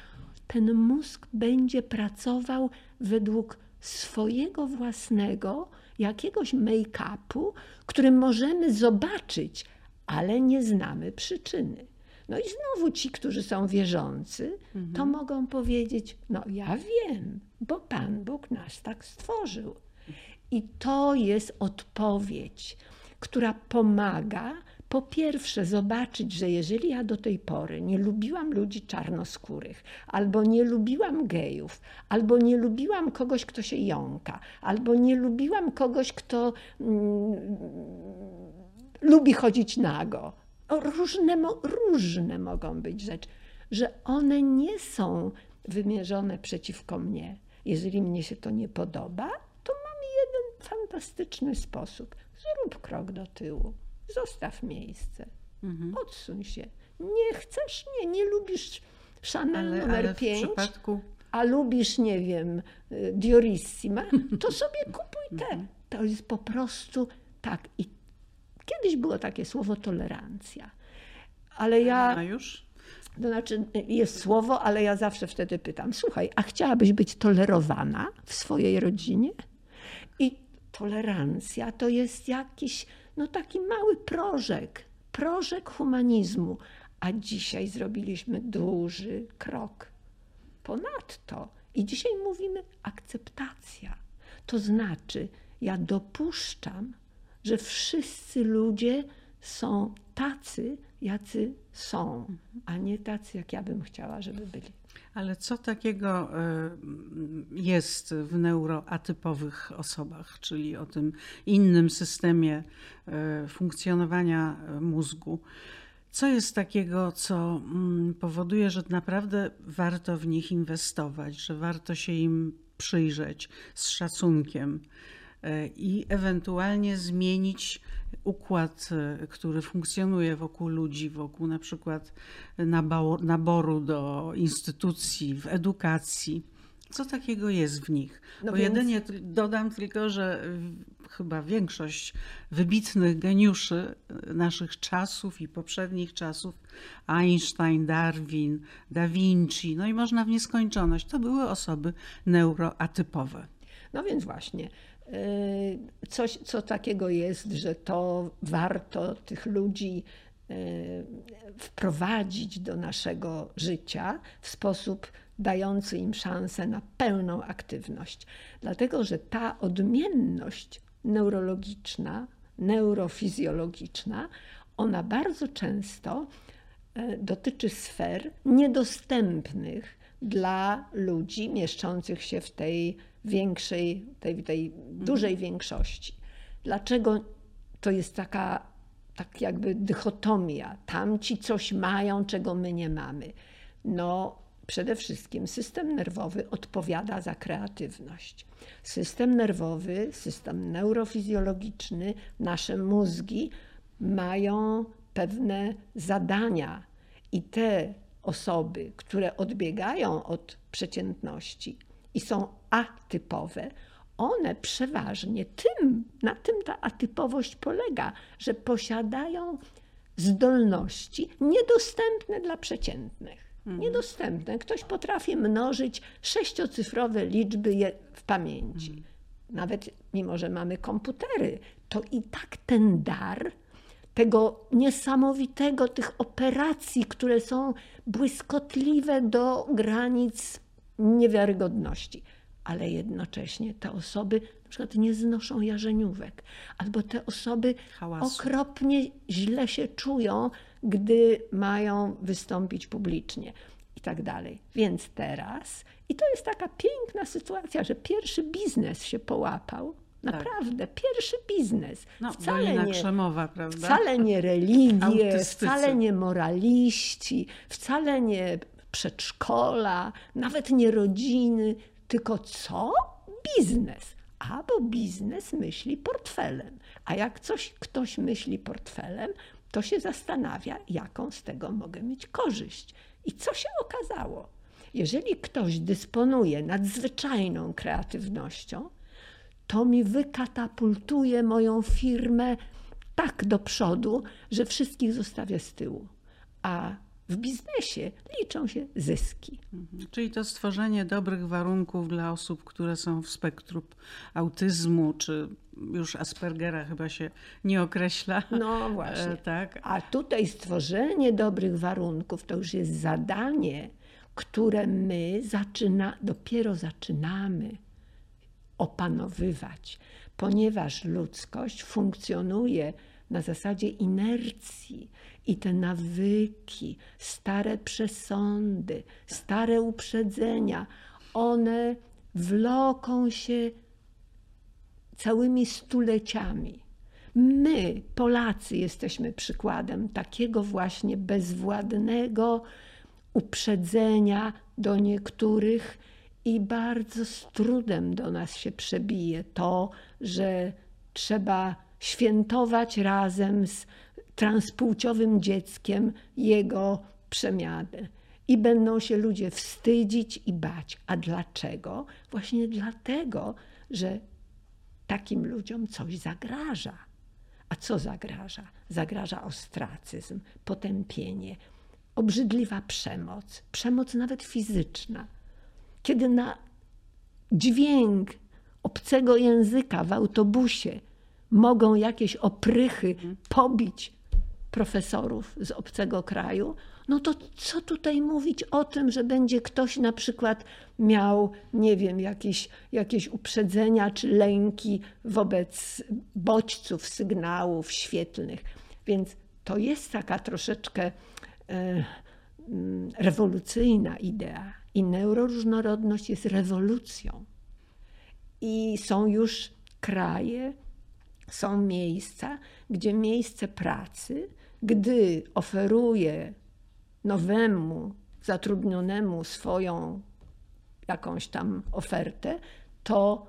ten 0.47 0.73
mózg 0.73 1.27
będzie 1.33 1.83
pracował 1.83 2.69
według 2.99 3.57
swojego 3.79 4.67
własnego 4.67 5.67
jakiegoś 5.99 6.53
make-upu, 6.53 7.53
który 7.85 8.11
możemy 8.11 8.73
zobaczyć, 8.73 9.65
ale 10.05 10.41
nie 10.41 10.63
znamy 10.63 11.11
przyczyny. 11.11 11.85
No 12.29 12.39
i 12.39 12.43
znowu 12.43 12.91
ci, 12.91 13.09
którzy 13.09 13.43
są 13.43 13.67
wierzący, 13.67 14.57
mhm. 14.75 14.93
to 14.93 15.05
mogą 15.05 15.47
powiedzieć: 15.47 16.17
No, 16.29 16.43
ja 16.47 16.77
wiem, 16.77 17.39
bo 17.61 17.79
Pan 17.79 18.23
Bóg 18.23 18.51
nas 18.51 18.81
tak 18.81 19.05
stworzył. 19.05 19.75
I 20.51 20.63
to 20.79 21.15
jest 21.15 21.55
odpowiedź, 21.59 22.77
która 23.19 23.53
pomaga 23.53 24.53
po 24.89 25.01
pierwsze 25.01 25.65
zobaczyć, 25.65 26.33
że 26.33 26.49
jeżeli 26.49 26.89
ja 26.89 27.03
do 27.03 27.17
tej 27.17 27.39
pory 27.39 27.81
nie 27.81 27.97
lubiłam 27.97 28.53
ludzi 28.53 28.81
czarnoskórych, 28.81 29.83
albo 30.07 30.43
nie 30.43 30.63
lubiłam 30.63 31.27
gejów, 31.27 31.81
albo 32.09 32.37
nie 32.37 32.57
lubiłam 32.57 33.11
kogoś, 33.11 33.45
kto 33.45 33.61
się 33.61 33.75
jąka, 33.75 34.39
albo 34.61 34.95
nie 34.95 35.15
lubiłam 35.15 35.71
kogoś, 35.71 36.13
kto 36.13 36.53
mm, 36.81 37.57
lubi 39.01 39.33
chodzić 39.33 39.77
nago. 39.77 40.33
Różne, 40.69 41.37
różne 41.63 42.39
mogą 42.39 42.81
być 42.81 43.01
rzeczy, 43.01 43.29
że 43.71 43.93
one 44.03 44.41
nie 44.41 44.79
są 44.79 45.31
wymierzone 45.67 46.37
przeciwko 46.37 46.99
mnie. 46.99 47.37
Jeżeli 47.65 48.01
mnie 48.01 48.23
się 48.23 48.35
to 48.35 48.49
nie 48.49 48.69
podoba, 48.69 49.29
to 49.63 49.73
mam 49.73 50.01
jeden 50.19 50.69
fantastyczny 50.69 51.55
sposób. 51.55 52.15
Zrób 52.37 52.81
krok 52.81 53.11
do 53.11 53.25
tyłu. 53.25 53.73
Zostaw 54.07 54.63
miejsce. 54.63 55.25
Mhm. 55.63 55.95
Odsuń 55.97 56.43
się. 56.43 56.67
Nie 56.99 57.33
chcesz? 57.33 57.85
Nie, 58.01 58.09
nie 58.09 58.25
lubisz 58.25 58.81
Chanel 59.33 59.67
ale, 59.67 59.81
numer 59.81 60.15
5, 60.15 60.45
przypadku... 60.45 61.01
a 61.31 61.43
lubisz, 61.43 61.97
nie 61.97 62.19
wiem, 62.19 62.61
y, 62.91 63.13
Diorissima, 63.15 64.03
to 64.39 64.51
sobie 64.51 64.85
kupuj 64.85 65.39
te. 65.39 65.45
Mhm. 65.45 65.67
To 65.89 66.03
jest 66.03 66.27
po 66.27 66.37
prostu 66.37 67.07
tak. 67.41 67.69
I 67.77 67.89
kiedyś 68.65 68.97
było 68.97 69.19
takie 69.19 69.45
słowo 69.45 69.75
tolerancja. 69.75 70.71
Ale 71.57 71.81
ja... 71.81 72.15
No 72.15 72.21
już? 72.21 72.67
To 73.21 73.27
znaczy, 73.27 73.65
jest 73.87 74.19
słowo, 74.19 74.61
ale 74.61 74.83
ja 74.83 74.95
zawsze 74.95 75.27
wtedy 75.27 75.59
pytam: 75.59 75.93
Słuchaj, 75.93 76.29
a 76.35 76.41
chciałabyś 76.41 76.93
być 76.93 77.15
tolerowana 77.15 78.07
w 78.25 78.33
swojej 78.33 78.79
rodzinie? 78.79 79.31
I 80.19 80.39
tolerancja 80.71 81.71
to 81.71 81.89
jest 81.89 82.27
jakiś 82.27 82.85
no 83.17 83.27
taki 83.27 83.59
mały 83.59 83.95
prożek, 83.97 84.85
prożek 85.11 85.69
humanizmu. 85.69 86.57
A 86.99 87.11
dzisiaj 87.11 87.67
zrobiliśmy 87.67 88.41
duży 88.41 89.27
krok 89.37 89.87
ponadto. 90.63 91.47
I 91.75 91.85
dzisiaj 91.85 92.11
mówimy 92.23 92.63
akceptacja. 92.83 93.95
To 94.45 94.59
znaczy, 94.59 95.27
ja 95.61 95.77
dopuszczam, 95.77 96.93
że 97.43 97.57
wszyscy 97.57 98.43
ludzie 98.43 99.03
są 99.41 99.93
tacy, 100.15 100.77
jacy 101.01 101.53
są, 101.73 102.25
a 102.65 102.77
nie 102.77 102.97
tacy, 102.97 103.37
jak 103.37 103.53
ja 103.53 103.63
bym 103.63 103.81
chciała, 103.81 104.21
żeby 104.21 104.45
byli. 104.47 104.71
Ale 105.17 105.35
co 105.35 105.57
takiego 105.57 106.39
e, 106.39 106.69
jest 107.51 108.13
w 108.13 108.37
neuroatypowych 108.37 109.71
osobach, 109.77 110.39
czyli 110.39 110.75
o 110.75 110.85
tym 110.85 111.11
innym 111.45 111.89
systemie 111.89 112.63
e, 113.07 113.47
funkcjonowania 113.47 114.57
mózgu? 114.81 115.39
Co 116.11 116.27
jest 116.27 116.55
takiego, 116.55 117.11
co 117.11 117.61
mm, 117.65 118.13
powoduje, 118.13 118.69
że 118.69 118.83
naprawdę 118.89 119.51
warto 119.59 120.17
w 120.17 120.27
nich 120.27 120.51
inwestować, 120.51 121.35
że 121.35 121.55
warto 121.55 121.95
się 121.95 122.11
im 122.11 122.57
przyjrzeć 122.77 123.49
z 123.75 123.89
szacunkiem 123.89 124.79
i 125.75 126.05
ewentualnie 126.09 126.97
zmienić 126.97 127.81
układ, 128.23 128.89
e, 128.91 129.27
który 129.27 129.61
funkcjonuje 129.61 130.35
wokół 130.35 130.67
ludzi, 130.67 131.09
wokół 131.09 131.47
na 131.47 131.59
przykład 131.59 132.13
naboru 133.21 133.79
do 133.79 134.31
instytucji, 134.35 135.35
w 135.35 135.47
edukacji. 135.47 136.45
Co 136.89 137.05
takiego 137.05 137.49
jest 137.49 137.85
w 137.85 137.89
nich? 137.89 138.21
No 138.43 138.51
Bo 138.51 138.57
więc... 138.57 138.75
jedynie 138.75 139.01
dodam 139.21 139.71
tylko, 139.71 140.09
że 140.09 140.43
chyba 141.09 141.41
większość 141.41 142.13
wybitnych 142.51 143.19
geniuszy 143.19 143.95
e, 144.29 144.33
naszych 144.33 144.79
czasów 144.79 145.41
i 145.41 145.47
poprzednich 145.47 146.13
czasów, 146.13 146.55
Einstein, 147.07 147.85
Darwin, 147.85 148.59
Da 148.91 149.07
Vinci, 149.07 149.75
no 149.75 149.87
i 149.87 149.93
można 149.93 150.25
w 150.25 150.27
nieskończoność, 150.27 151.05
to 151.05 151.19
były 151.19 151.49
osoby 151.49 151.93
neuroatypowe. 152.25 153.47
No 153.93 154.03
więc 154.03 154.23
właśnie, 154.23 154.69
coś, 156.09 156.37
co 156.37 156.61
takiego 156.61 157.09
jest, 157.09 157.51
że 157.51 157.75
to 157.75 158.29
warto 158.41 159.15
tych 159.15 159.45
ludzi 159.45 160.03
y, 160.51 161.05
wprowadzić 161.57 162.59
do 162.59 162.75
naszego 162.75 163.49
życia 163.55 164.19
w 164.41 164.49
sposób 164.49 165.11
dający 165.39 165.97
im 165.97 166.13
szansę 166.13 166.67
na 166.67 166.81
pełną 166.97 167.43
aktywność. 167.43 168.27
Dlatego, 168.61 169.03
że 169.03 169.19
ta 169.19 169.59
odmienność 169.59 170.81
neurologiczna, 171.03 172.27
neurofizjologiczna, 172.57 174.29
ona 174.77 175.03
bardzo 175.03 175.47
często 175.47 176.27
y, 176.97 177.17
dotyczy 177.21 177.69
sfer 177.69 178.31
niedostępnych 178.45 179.97
dla 180.21 180.89
ludzi 180.93 181.49
mieszczących 181.49 182.23
się 182.23 182.41
w 182.41 182.51
tej 182.51 182.97
większej, 183.27 184.05
tej, 184.19 184.43
tej 184.43 184.71
dużej 184.91 185.33
mhm. 185.33 185.51
większości. 185.51 186.13
Dlaczego 186.63 187.23
to 187.81 187.91
jest 187.91 188.15
taka 188.15 188.67
tak 189.15 189.41
jakby 189.41 189.75
dychotomia? 189.75 190.77
Tamci 190.85 191.37
coś 191.37 191.73
mają, 191.73 192.25
czego 192.25 192.55
my 192.55 192.73
nie 192.73 192.89
mamy. 192.89 193.33
No, 193.85 194.39
przede 194.67 194.95
wszystkim 194.95 195.47
system 195.47 195.95
nerwowy 195.95 196.49
odpowiada 196.49 197.21
za 197.21 197.35
kreatywność. 197.35 198.45
System 198.83 199.35
nerwowy, 199.35 200.09
system 200.11 200.71
neurofizjologiczny, 200.71 202.13
nasze 202.39 202.77
mózgi 202.77 203.49
mają 203.99 204.85
pewne 205.13 205.73
zadania 205.95 206.83
i 207.31 207.41
te 207.41 207.93
osoby, 208.23 208.91
które 208.95 209.37
odbiegają 209.37 210.23
od 210.23 210.57
przeciętności, 210.71 211.77
i 212.17 212.19
są 212.19 212.47
atypowe, 212.69 213.71
one 214.17 214.55
przeważnie 214.55 215.45
tym, 215.45 216.03
na 216.23 216.35
tym 216.35 216.55
ta 216.65 216.81
atypowość 216.81 217.55
polega, 217.55 218.13
że 218.39 218.53
posiadają 218.53 219.57
zdolności 220.15 221.29
niedostępne 221.41 222.41
dla 222.41 222.57
przeciętnych. 222.57 223.39
Mhm. 223.57 223.79
Niedostępne. 223.79 224.59
Ktoś 224.59 224.83
potrafi 224.83 225.35
mnożyć 225.35 226.01
sześciocyfrowe 226.21 227.25
liczby 227.25 227.93
w 228.13 228.23
pamięci. 228.23 228.91
Mhm. 228.91 229.05
Nawet 229.49 229.89
mimo, 230.13 230.37
że 230.37 230.49
mamy 230.49 230.77
komputery, 230.77 231.59
to 231.89 232.01
i 232.11 232.23
tak 232.23 232.57
ten 232.65 233.03
dar 233.03 233.51
tego 234.13 234.65
niesamowitego, 234.71 235.87
tych 235.87 236.11
operacji, 236.17 237.05
które 237.05 237.41
są 237.41 237.73
błyskotliwe 238.07 239.21
do 239.21 239.67
granic 239.73 240.59
niewiarygodności. 240.99 242.23
Ale 242.63 242.89
jednocześnie 242.89 243.73
te 243.73 243.91
osoby 243.91 244.41
na 244.63 244.69
przykład 244.69 244.95
nie 244.95 245.13
znoszą 245.13 245.61
jarzeniówek, 245.61 246.43
albo 246.77 247.03
te 247.03 247.25
osoby 247.25 247.75
Hałasu. 247.99 248.35
okropnie 248.35 249.05
źle 249.29 249.67
się 249.67 249.87
czują, 249.87 250.49
gdy 250.83 251.41
mają 251.51 252.15
wystąpić 252.21 252.87
publicznie 252.87 253.53
i 253.95 254.01
tak 254.01 254.23
dalej. 254.23 254.61
Więc 254.75 255.09
teraz, 255.09 255.85
i 256.09 256.15
to 256.15 256.29
jest 256.29 256.45
taka 256.45 256.67
piękna 256.67 257.25
sytuacja, 257.25 257.83
że 257.83 257.95
pierwszy 257.95 258.43
biznes 258.43 259.03
się 259.03 259.19
połapał. 259.19 259.95
Naprawdę, 260.23 260.87
pierwszy 260.87 261.35
biznes. 261.47 262.01
Tak. 262.05 262.13
No, 262.21 262.33
wcale, 262.33 262.63
Dolina 262.63 262.85
nie, 262.85 262.91
Krzemowa, 262.91 263.47
prawda? 263.47 263.87
wcale 263.87 264.17
nie 264.17 264.41
religie, 264.41 265.39
wcale 265.39 265.95
nie 265.95 266.13
moraliści, 266.13 267.47
wcale 267.69 268.21
nie 268.21 268.59
przedszkola, 268.97 270.13
nawet 270.35 270.69
nie 270.69 270.91
rodziny, 270.91 271.75
tylko 272.07 272.37
co? 272.37 272.93
Biznes. 273.57 274.15
A 274.39 274.63
bo 274.63 274.81
biznes 274.81 275.53
myśli 275.53 275.97
portfelem. 275.97 276.79
A 277.05 277.15
jak 277.15 277.39
coś 277.39 277.73
ktoś 277.79 278.17
myśli 278.17 278.59
portfelem, 278.59 279.29
to 279.71 279.81
się 279.81 279.99
zastanawia, 279.99 280.77
jaką 280.89 281.31
z 281.31 281.43
tego 281.43 281.71
mogę 281.71 282.01
mieć 282.01 282.27
korzyść. 282.27 282.95
I 283.25 283.33
co 283.33 283.53
się 283.53 283.69
okazało? 283.81 284.49
Jeżeli 284.93 285.35
ktoś 285.35 285.79
dysponuje 285.79 286.63
nadzwyczajną 286.63 287.73
kreatywnością, 287.73 288.89
to 289.67 289.85
mi 289.85 290.03
wykatapultuje 290.03 291.43
moją 291.43 291.81
firmę 291.81 292.57
tak 293.15 293.45
do 293.45 293.59
przodu, 293.59 294.23
że 294.51 294.65
wszystkich 294.65 295.13
zostawia 295.13 295.59
z 295.59 295.73
tyłu. 295.73 296.07
A 296.61 296.95
w 297.29 297.35
biznesie 297.35 298.11
liczą 298.39 298.67
się 298.67 298.87
zyski. 298.95 299.59
Mhm. 299.73 300.07
Czyli 300.11 300.31
to 300.31 300.43
stworzenie 300.43 301.05
dobrych 301.05 301.47
warunków 301.47 302.09
dla 302.09 302.31
osób, 302.31 302.63
które 302.63 302.95
są 302.95 303.21
w 303.21 303.29
spektrum 303.29 303.81
autyzmu, 304.33 305.13
czy 305.13 305.49
już 305.93 306.15
Aspergera 306.15 306.85
chyba 306.85 307.09
się 307.09 307.29
nie 307.63 307.81
określa. 307.81 308.43
No 308.51 308.89
właśnie. 308.93 309.31
E, 309.31 309.37
tak. 309.37 309.79
A 309.83 310.01
tutaj 310.01 310.47
stworzenie 310.47 311.33
dobrych 311.33 311.79
warunków 311.79 312.43
to 312.43 312.55
już 312.55 312.73
jest 312.73 312.91
zadanie, 312.91 313.89
które 314.35 314.87
my 314.87 315.41
zaczyna, 315.43 316.17
dopiero 316.21 316.75
zaczynamy 316.75 317.77
opanowywać, 318.77 319.99
ponieważ 320.37 321.05
ludzkość 321.05 321.83
funkcjonuje 321.83 322.93
na 323.29 323.41
zasadzie 323.41 323.89
inercji 323.89 325.09
i 325.47 325.57
te 325.57 325.73
nawyki, 325.73 326.97
stare 327.17 327.77
przesądy, 327.77 329.03
stare 329.27 329.81
uprzedzenia, 329.81 330.87
one 331.33 331.95
wloką 332.35 333.29
się 333.29 333.71
całymi 335.15 335.65
stuleciami. 335.65 336.79
My, 337.35 338.01
Polacy, 338.15 338.77
jesteśmy 338.77 339.33
przykładem 339.33 340.09
takiego 340.09 340.63
właśnie 340.63 341.17
bezwładnego 341.17 342.63
uprzedzenia 343.33 344.53
do 344.77 344.95
niektórych 344.95 345.97
i 346.45 346.59
bardzo 346.59 347.25
z 347.25 347.47
trudem 347.53 348.15
do 348.15 348.31
nas 348.31 348.55
się 348.55 348.71
przebije 348.71 349.43
to, 349.43 349.89
że 350.21 350.73
trzeba 351.13 351.75
świętować 351.99 352.97
razem 352.97 353.67
z 353.67 353.85
transpłciowym 354.35 355.41
dzieckiem 355.41 356.13
jego 356.37 356.99
przemianę. 357.29 358.07
I 358.47 358.57
będą 358.57 358.99
się 358.99 359.17
ludzie 359.17 359.51
wstydzić 359.51 360.39
i 360.45 360.53
bać. 360.53 360.97
A 361.07 361.17
dlaczego? 361.17 362.05
Właśnie 362.31 362.67
dlatego, 362.67 363.55
że 363.91 364.19
takim 365.07 365.45
ludziom 365.45 365.87
coś 365.87 366.17
zagraża. 366.17 366.97
A 367.69 367.75
co 367.75 367.99
zagraża? 367.99 368.67
Zagraża 368.89 369.43
ostracyzm, 369.43 370.39
potępienie, 370.65 371.55
obrzydliwa 372.15 372.81
przemoc, 372.81 373.63
przemoc 373.71 374.13
nawet 374.13 374.43
fizyczna. 374.43 375.27
Kiedy 376.03 376.29
na 376.29 376.57
dźwięk 377.51 378.29
obcego 378.83 379.37
języka 379.37 380.03
w 380.03 380.13
autobusie 380.13 380.99
mogą 381.51 381.95
jakieś 381.95 382.35
oprychy 382.35 383.15
pobić 383.49 384.13
profesorów 384.71 385.55
z 385.61 385.71
obcego 385.71 386.23
kraju, 386.23 386.75
no 387.07 387.19
to 387.19 387.33
co 387.55 387.81
tutaj 387.81 388.21
mówić 388.21 388.63
o 388.63 388.83
tym, 388.83 389.11
że 389.11 389.23
będzie 389.23 389.61
ktoś 389.61 389.97
na 389.97 390.13
przykład 390.13 390.63
miał, 390.99 391.51
nie 391.73 391.97
wiem, 391.97 392.19
jakieś, 392.19 392.69
jakieś 392.91 393.27
uprzedzenia 393.27 394.11
czy 394.11 394.27
lęki 394.27 395.01
wobec 395.25 396.03
bodźców, 396.35 397.07
sygnałów 397.07 397.91
świetlnych. 397.91 398.63
Więc 399.05 399.35
to 399.63 399.77
jest 399.77 400.11
taka 400.11 400.39
troszeczkę 400.39 401.11
e, 401.69 402.03
mm, 402.69 403.11
rewolucyjna 403.19 404.17
idea. 404.17 404.73
I 404.93 405.03
neuroróżnorodność 405.03 406.29
jest 406.29 406.45
rewolucją. 406.45 407.45
I 408.61 408.97
są 408.97 409.25
już 409.25 409.69
kraje, 410.01 410.73
są 411.49 411.81
miejsca, 411.81 412.59
gdzie 412.89 413.13
miejsce 413.13 413.67
pracy, 413.67 414.49
gdy 414.83 415.43
oferuje 415.55 416.53
nowemu 417.23 418.15
zatrudnionemu 418.43 419.43
swoją 419.43 420.21
jakąś 421.07 421.47
tam 421.47 421.83
ofertę, 421.91 422.59
to 423.03 423.47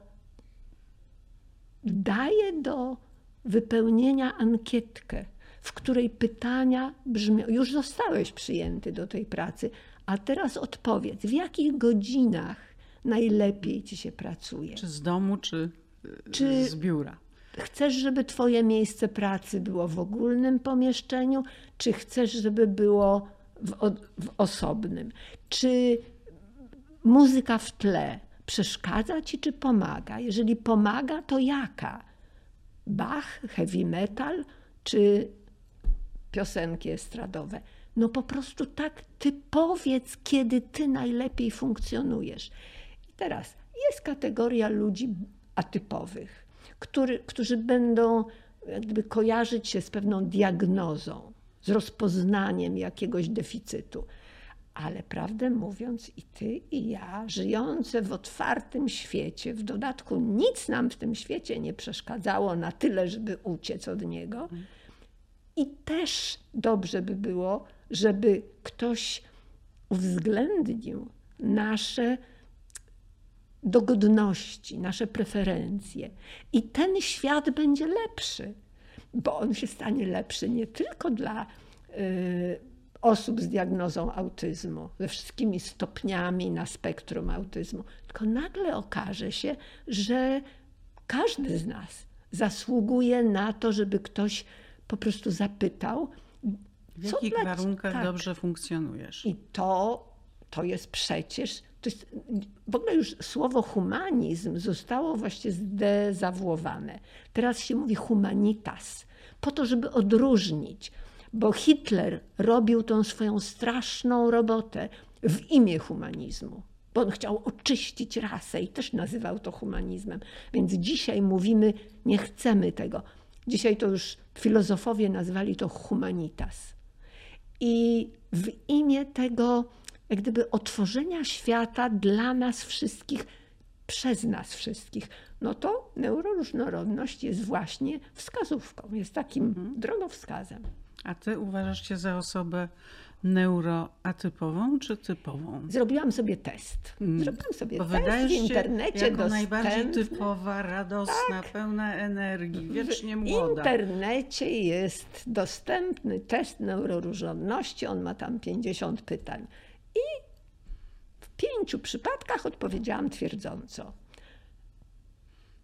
daje 1.85 2.63
do 2.63 2.97
wypełnienia 3.45 4.37
ankietkę, 4.37 5.25
w 5.61 5.73
której 5.73 6.11
pytania 6.11 6.95
brzmią: 7.07 7.49
Już 7.49 7.73
zostałeś 7.73 8.33
przyjęty 8.33 8.93
do 8.93 9.07
tej 9.07 9.27
pracy, 9.27 9.71
a 10.07 10.19
teraz 10.19 10.57
odpowiedz, 10.57 11.21
w 11.21 11.31
jakich 11.31 11.79
godzinach 11.79 12.57
najlepiej 13.05 13.83
ci 13.83 13.97
się 13.97 14.13
pracuje? 14.13 14.75
Czy 14.75 14.89
z 14.89 15.03
domu, 15.03 15.37
czy, 15.37 15.71
Czy- 16.31 16.65
z 16.65 16.77
biura? 16.77 17.19
Chcesz, 17.59 17.95
żeby 17.95 18.25
Twoje 18.25 18.63
miejsce 18.63 19.09
pracy 19.09 19.61
było 19.61 19.89
w 19.89 19.99
ogólnym 19.99 20.59
pomieszczeniu, 20.59 21.43
czy 21.79 21.93
chcesz, 21.93 22.33
żeby 22.33 22.67
było 22.67 23.29
w, 23.61 23.73
w 24.25 24.31
osobnym? 24.39 25.13
Czy 25.49 25.99
muzyka 27.05 27.59
w 27.59 27.73
tle 27.73 28.21
przeszkadza 28.47 29.23
Ci, 29.23 29.39
czy 29.39 29.53
pomaga? 29.53 30.21
Jeżeli 30.21 30.57
pomaga, 30.57 31.23
to 31.23 31.39
jaka? 31.39 32.05
Bach, 32.87 33.41
heavy 33.49 33.87
metal, 33.87 34.45
czy 34.85 35.29
piosenki 36.31 36.91
estradowe? 36.91 37.61
No 37.97 38.09
po 38.09 38.23
prostu 38.23 38.67
tak, 38.67 39.05
ty 39.19 39.33
powiedz, 39.51 40.17
kiedy 40.25 40.61
ty 40.61 40.89
najlepiej 40.89 41.51
funkcjonujesz. 41.51 42.51
I 43.09 43.13
teraz 43.17 43.55
jest 43.89 44.01
kategoria 44.01 44.69
ludzi 44.69 45.15
atypowych, 45.55 46.48
który, 46.79 47.19
którzy 47.19 47.57
będą 47.57 48.25
jak 48.69 48.83
gdyby 48.83 49.03
kojarzyć 49.03 49.69
się 49.69 49.81
z 49.81 49.91
pewną 49.91 50.25
diagnozą, 50.25 51.33
z 51.63 51.69
rozpoznaniem 51.69 52.79
jakiegoś 52.79 53.29
deficytu. 53.29 54.05
Ale 54.75 55.03
prawdę 55.03 55.51
mówiąc, 55.51 56.11
i 56.17 56.23
ty, 56.23 56.61
i 56.71 56.89
ja, 56.89 57.25
żyjące 57.27 58.03
w 58.03 58.13
otwartym 58.13 58.89
świecie, 58.89 59.55
w 59.55 59.63
dodatku 59.63 60.17
nic 60.21 60.69
nam 60.69 60.91
w 60.91 60.97
tym 60.97 61.15
świecie 61.15 61.61
nie 61.61 61.75
przeszkadzało 61.75 62.57
na 62.57 62.73
tyle, 62.73 63.09
żeby 63.09 63.39
uciec 63.43 63.89
od 63.89 64.03
niego. 64.03 64.49
I 65.57 65.67
też 65.67 66.39
dobrze 66.55 67.03
by 67.03 67.15
było, 67.15 67.65
żeby 67.91 68.43
ktoś 68.63 69.23
uwzględnił 69.89 71.09
nasze 71.39 72.19
dogodności, 73.71 74.79
nasze 74.79 75.07
preferencje. 75.07 76.11
I 76.53 76.63
ten 76.63 77.01
świat 77.01 77.51
będzie 77.51 77.87
lepszy, 77.87 78.55
bo 79.15 79.39
on 79.39 79.55
się 79.55 79.67
stanie 79.67 80.07
lepszy 80.07 80.49
nie 80.49 80.67
tylko 80.67 81.11
dla 81.11 81.47
y, 81.99 82.61
osób 83.03 83.41
z 83.41 83.49
diagnozą 83.49 84.13
autyzmu, 84.13 84.89
ze 84.99 85.09
wszystkimi 85.09 85.61
stopniami 85.61 86.51
na 86.51 86.67
spektrum 86.67 87.31
autyzmu, 87.31 87.85
tylko 88.07 88.25
nagle 88.25 88.77
okaże 88.77 89.33
się, 89.33 89.57
że 89.87 90.41
każdy 91.07 91.59
z 91.59 91.67
nas 91.67 92.07
zasługuje 92.31 93.23
na 93.23 93.53
to, 93.53 93.73
żeby 93.73 94.01
ktoś 94.01 94.45
po 94.89 94.97
prostu 94.97 95.31
zapytał, 95.31 96.09
W 96.97 97.05
jakich 97.05 97.35
warunkach 97.45 97.93
tak. 97.93 98.05
dobrze 98.05 98.35
funkcjonujesz? 98.35 99.27
i 99.27 99.37
to, 99.53 100.05
to 100.51 100.63
jest 100.63 100.91
przecież, 100.91 101.63
to 101.81 101.91
jest, 101.91 102.07
w 102.69 102.77
ogóle 102.77 102.95
już 102.95 103.17
słowo 103.21 103.63
humanizm 103.63 104.59
zostało 104.59 105.17
właśnie 105.17 105.53
zdezawuowane. 105.53 106.99
Teraz 107.33 107.59
się 107.59 107.75
mówi 107.75 107.95
humanitas, 107.95 109.07
po 109.41 109.51
to, 109.51 109.67
żeby 109.67 109.91
odróżnić, 109.91 110.93
bo 111.33 111.53
Hitler 111.53 112.21
robił 112.39 112.83
tą 112.83 113.05
swoją 113.05 113.41
straszną 113.41 114.31
robotę 114.31 114.89
w 115.23 115.51
imię 115.51 115.79
humanizmu 115.79 116.63
bo 116.95 117.05
on 117.05 117.11
chciał 117.11 117.43
oczyścić 117.45 118.17
rasę 118.17 118.61
i 118.61 118.69
też 118.69 118.93
nazywał 118.93 119.39
to 119.39 119.53
humanizmem. 119.53 120.21
Więc 120.53 120.73
dzisiaj 120.73 121.23
mówimy, 121.23 121.73
nie 122.05 122.19
chcemy 122.19 122.73
tego. 122.73 123.03
Dzisiaj 123.47 123.77
to 123.77 123.87
już 123.87 124.17
filozofowie 124.39 125.09
nazwali 125.09 125.57
to 125.57 125.69
humanitas. 125.69 126.75
I 127.61 128.09
w 128.33 128.49
imię 128.69 129.07
tego, 129.07 129.65
jak 130.09 130.21
gdyby 130.21 130.51
otworzenia 130.51 131.25
świata 131.25 131.91
dla 131.91 132.35
nas 132.35 132.65
wszystkich, 132.65 133.27
przez 133.87 134.25
nas 134.25 134.55
wszystkich, 134.55 135.09
no 135.41 135.55
to 135.55 135.93
neuroróżnorodność 135.97 137.25
jest 137.25 137.45
właśnie 137.45 138.01
wskazówką, 138.15 138.89
jest 138.93 139.15
takim 139.15 139.45
mhm. 139.45 139.81
drogowskazem. 139.81 140.63
A 141.05 141.15
ty 141.15 141.39
uważasz 141.39 141.89
się 141.89 141.97
za 141.97 142.17
osobę 142.17 142.69
neuroatypową 143.25 144.79
czy 144.79 144.97
typową? 144.97 145.63
Zrobiłam 145.69 146.13
sobie 146.13 146.37
test. 146.37 146.97
Mm. 147.01 147.21
Zrobiłam 147.21 147.53
sobie 147.53 147.79
Bo 147.79 147.85
test 147.85 148.29
w 148.29 148.31
internecie. 148.31 148.99
Jako 148.99 149.17
dostępny. 149.17 149.29
najbardziej 149.31 150.05
typowa, 150.05 150.63
radosna, 150.63 151.15
tak. 151.43 151.53
pełna 151.53 151.95
energii, 151.95 152.69
wiecznie 152.69 153.17
młoda. 153.17 153.55
W 153.55 153.67
internecie 153.67 154.51
jest 154.51 155.23
dostępny 155.27 156.21
test 156.21 156.61
neuroróżnorodności. 156.61 157.87
On 157.87 158.03
ma 158.03 158.15
tam 158.15 158.41
50 158.41 159.03
pytań. 159.03 159.47
I 159.99 160.23
w 161.21 161.31
pięciu 161.31 161.79
przypadkach 161.79 162.47
odpowiedziałam 162.47 163.11
twierdząco. 163.11 163.93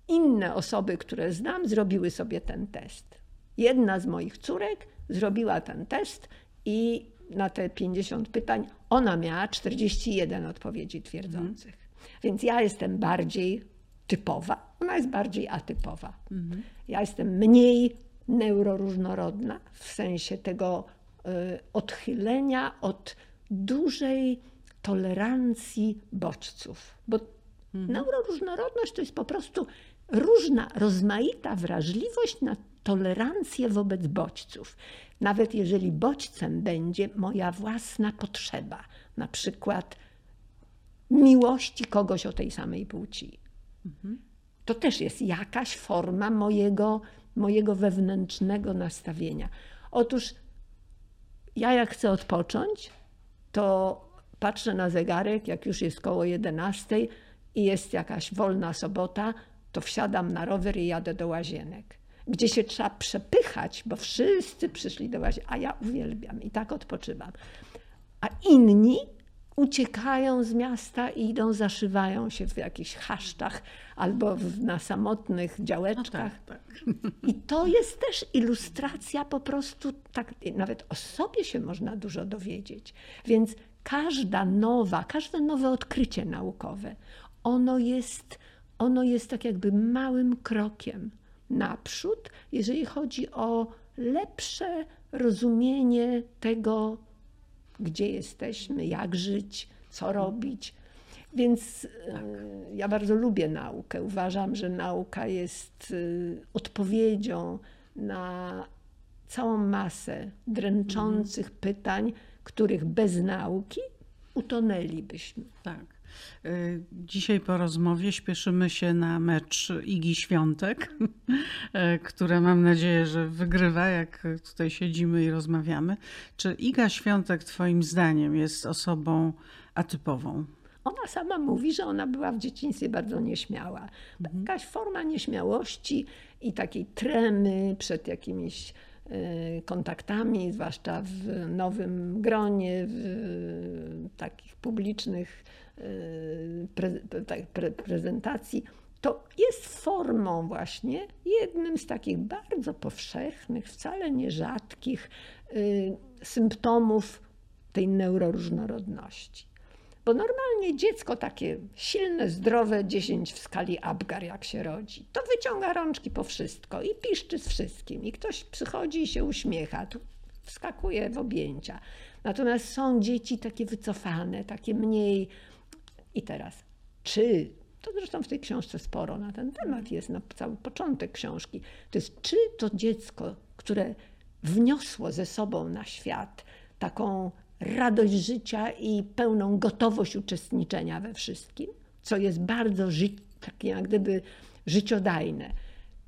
Inne 0.09 0.55
osoby, 0.55 0.99
które 0.99 1.33
znam, 1.33 1.69
zrobiły 1.69 2.11
sobie 2.11 2.41
ten 2.41 2.67
test. 2.67 3.19
Jedna 3.57 4.01
z 4.01 4.07
moich 4.07 4.39
córek 4.39 4.87
zrobiła 5.09 5.61
ten 5.61 5.87
test 5.87 6.29
i 6.65 7.07
na 7.31 7.51
te 7.51 7.71
50 7.71 8.29
pytań 8.29 8.67
ona 8.91 9.17
miała 9.17 9.49
41 9.49 10.47
odpowiedzi 10.47 11.03
twierdzących. 11.03 11.75
Mhm. 11.75 12.21
Więc 12.23 12.43
ja 12.43 12.63
jestem 12.63 12.99
bardziej 12.99 13.63
typowa, 14.07 14.77
ona 14.81 14.97
jest 14.97 15.09
bardziej 15.09 15.49
atypowa. 15.49 16.13
Mhm. 16.33 16.63
Ja 16.89 17.01
jestem 17.01 17.29
mniej 17.29 17.97
neuroróżnorodna 18.29 19.61
w 19.73 19.85
sensie 19.85 20.39
tego 20.39 20.85
y, 21.27 21.31
odchylenia 21.73 22.75
od 22.81 23.17
dużej 23.51 24.41
tolerancji 24.83 25.99
bodźców. 26.13 26.99
Bo 27.09 27.19
mhm. 27.75 27.93
neuroróżnorodność 27.93 28.93
to 28.93 29.01
jest 29.01 29.15
po 29.15 29.25
prostu 29.25 29.67
różna, 30.09 30.69
rozmaita 30.75 31.57
wrażliwość 31.57 32.41
na 32.43 32.57
tolerancję 32.83 33.69
wobec 33.69 34.07
bodźców. 34.07 34.77
Nawet 35.21 35.55
jeżeli 35.55 35.93
bodźcem 35.93 36.63
będzie 36.63 37.09
moja 37.17 37.53
własna 37.53 38.13
potrzeba, 38.13 38.85
na 39.17 39.29
przykład 39.29 39.97
miłości 41.11 41.85
kogoś 41.85 42.27
o 42.27 42.33
tej 42.33 42.51
samej 42.51 42.87
płci. 42.87 43.39
Mhm. 43.87 44.19
To 44.65 44.75
też 44.75 45.01
jest 45.01 45.23
jakaś 45.23 45.77
forma 45.77 46.31
mojego, 46.31 47.01
mojego 47.37 47.75
wewnętrznego 47.75 48.75
nastawienia. 48.75 49.49
Otóż 49.91 50.35
ja 51.57 51.73
jak 51.73 51.91
chcę 51.91 52.11
odpocząć, 52.11 52.91
to 53.55 54.01
patrzę 54.39 54.75
na 54.75 54.91
zegarek, 54.91 55.49
jak 55.49 55.67
już 55.67 55.83
jest 55.83 56.01
koło 56.01 56.25
11 56.25 57.07
i 57.55 57.65
jest 57.65 57.93
jakaś 57.93 58.35
wolna 58.35 58.73
sobota, 58.73 59.35
to 59.73 59.81
wsiadam 59.81 60.33
na 60.33 60.45
rower 60.45 60.77
i 60.77 60.87
jadę 60.87 61.15
do 61.15 61.29
łazienek 61.29 61.99
gdzie 62.27 62.49
się 62.49 62.65
trzeba 62.65 62.91
przepychać, 62.91 63.83
bo 63.87 63.97
wszyscy 63.97 64.69
przyszli 64.69 65.09
do 65.09 65.21
łazienki, 65.21 65.51
a 65.53 65.57
ja 65.57 65.77
uwielbiam 65.83 66.43
i 66.43 66.51
tak 66.51 66.73
odpoczywam. 66.73 67.33
A 68.21 68.29
inni 68.51 68.99
uciekają 69.57 70.45
z 70.45 70.55
miasta 70.55 71.11
i 71.11 71.31
idą, 71.31 71.53
zaszywają 71.53 72.31
się 72.31 72.47
w 72.47 72.57
jakichś 72.57 72.95
chaszczach 72.95 73.63
albo 73.97 74.37
w, 74.37 74.61
na 74.61 74.79
samotnych 74.79 75.57
działeczkach. 75.61 76.33
No 76.33 76.55
tak, 76.55 76.61
tak. 76.67 76.83
I 77.23 77.35
to 77.35 77.67
jest 77.67 78.01
też 78.01 78.27
ilustracja 78.35 79.25
po 79.25 79.41
prostu, 79.41 79.93
tak, 80.13 80.35
nawet 80.57 80.87
o 80.89 80.95
sobie 80.95 81.45
się 81.45 81.61
można 81.61 81.97
dużo 81.97 82.25
dowiedzieć. 82.25 82.95
Więc 83.27 83.55
każda 83.83 84.45
nowa, 84.45 85.05
każde 85.05 85.41
nowe 85.41 85.71
odkrycie 85.71 86.25
naukowe, 86.25 86.97
ono 87.45 87.79
jest, 87.79 88.39
ono 88.79 89.03
jest 89.03 89.31
tak 89.31 89.45
jakby 89.45 89.73
małym 89.73 90.37
krokiem 90.37 91.11
naprzód, 91.51 92.31
jeżeli 92.53 92.87
chodzi 92.87 93.31
o 93.31 93.67
lepsze 93.97 94.85
rozumienie 95.13 96.23
tego, 96.41 96.97
gdzie 97.81 98.09
jesteśmy, 98.09 98.87
jak 98.87 99.15
żyć, 99.15 99.69
co 99.91 100.13
robić. 100.13 100.75
Więc 101.35 101.87
tak. 102.13 102.25
ja 102.75 102.89
bardzo 102.89 103.15
lubię 103.15 103.49
naukę. 103.49 104.03
Uważam, 104.03 104.55
że 104.55 104.69
nauka 104.69 105.27
jest 105.27 105.91
y, 105.91 106.43
odpowiedzią 106.55 107.59
na 107.97 108.67
całą 109.27 109.57
masę 109.57 110.31
dręczących 110.47 111.47
mhm. 111.47 111.61
pytań, 111.61 112.13
których 112.45 112.85
bez 112.85 113.17
nauki 113.17 113.81
utonęlibyśmy. 114.35 115.45
Tak. 115.63 115.94
Y, 116.45 116.83
dzisiaj 116.93 117.41
po 117.41 117.59
rozmowie 117.59 118.13
śpieszymy 118.13 118.71
się 118.71 118.95
na 118.95 119.21
mecz 119.21 119.73
Igi 119.85 120.15
Świątek, 120.15 120.93
y, 121.95 121.99
które 121.99 122.41
mam 122.41 122.63
nadzieję, 122.63 123.07
że 123.07 123.29
wygrywa, 123.29 123.87
jak 123.87 124.27
tutaj 124.51 124.71
siedzimy 124.71 125.25
i 125.25 125.31
rozmawiamy. 125.31 125.97
Czy 126.37 126.53
Iga 126.53 126.89
Świątek, 126.89 127.45
Twoim 127.45 127.83
zdaniem, 127.83 128.37
jest 128.37 128.67
osobą 128.67 129.33
atypową? 129.75 130.45
Ona 130.85 131.07
sama 131.07 131.39
mówi, 131.39 131.73
że 131.73 131.85
ona 131.85 132.07
była 132.07 132.33
w 132.33 132.39
dzieciństwie 132.39 132.89
bardzo 132.89 133.21
nieśmiała. 133.21 133.89
Mhm. 134.21 134.41
Jakaś 134.41 134.67
forma 134.67 135.03
nieśmiałości 135.03 136.07
i 136.41 136.53
takiej 136.53 136.87
tremy 136.87 137.77
przed 137.79 138.09
jakimiś 138.09 138.75
y, 139.07 139.63
kontaktami, 139.67 140.53
zwłaszcza 140.53 141.03
w 141.03 141.49
nowym 141.49 142.23
gronie, 142.23 142.85
w 142.89 144.09
takich 144.17 144.57
publicznych 144.57 145.45
pre, 146.75 146.91
tak, 147.27 147.47
pre, 147.47 147.71
prezentacji, 147.71 148.65
to 149.01 149.25
jest 149.39 149.67
formą 149.67 150.49
właśnie, 150.49 151.07
jednym 151.41 151.79
z 151.79 151.87
takich 151.87 152.19
bardzo 152.19 152.75
powszechnych, 152.75 153.69
wcale 153.69 154.11
nierzadkich 154.11 155.11
y, 155.53 155.97
symptomów 156.23 157.23
tej 157.73 157.89
neuroróżnorodności. 157.89 159.47
Bo 160.05 160.15
normalnie 160.15 160.77
dziecko 160.77 161.17
takie 161.17 161.59
silne, 161.75 162.31
zdrowe, 162.31 162.85
10 162.85 163.33
w 163.33 163.39
skali 163.39 163.79
Apgar 163.83 164.23
jak 164.23 164.45
się 164.45 164.63
rodzi, 164.63 165.07
to 165.13 165.21
wyciąga 165.37 165.73
rączki 165.73 166.11
po 166.11 166.25
wszystko 166.25 166.83
i 166.83 166.89
piszczy 166.95 167.39
z 167.39 167.49
wszystkim. 167.49 168.05
I 168.05 168.13
ktoś 168.13 168.45
przychodzi 168.45 169.03
i 169.03 169.07
się 169.07 169.25
uśmiecha, 169.25 169.87
tu 169.87 170.01
wskakuje 170.43 171.11
w 171.11 171.19
objęcia. 171.19 171.81
Natomiast 172.25 172.69
są 172.69 173.01
dzieci 173.01 173.39
takie 173.39 173.67
wycofane, 173.67 174.45
takie 174.45 174.75
mniej 174.75 175.29
i 176.15 176.23
teraz, 176.23 176.65
czy, 177.03 177.51
to 177.83 177.93
zresztą 177.93 178.23
w 178.23 178.29
tej 178.29 178.41
książce 178.41 178.79
sporo 178.79 179.19
na 179.19 179.33
ten 179.33 179.53
temat 179.53 179.91
jest, 179.91 180.09
na 180.09 180.21
cały 180.35 180.57
początek 180.57 181.13
książki, 181.13 181.61
to 181.91 181.99
jest, 181.99 182.23
czy 182.23 182.37
to 182.59 182.71
dziecko, 182.75 183.37
które 183.57 183.95
wniosło 184.43 185.13
ze 185.13 185.27
sobą 185.27 185.69
na 185.69 185.85
świat 185.85 186.45
taką 186.79 187.31
radość 187.61 188.13
życia 188.13 188.71
i 188.71 189.03
pełną 189.03 189.59
gotowość 189.59 190.17
uczestniczenia 190.17 191.01
we 191.01 191.15
wszystkim, 191.15 191.67
co 192.03 192.17
jest 192.17 192.41
bardzo 192.41 192.91
ży- 192.91 193.17
takie 193.41 193.69
jak 193.69 193.89
gdyby 193.89 194.23
życiodajne. 194.67 195.51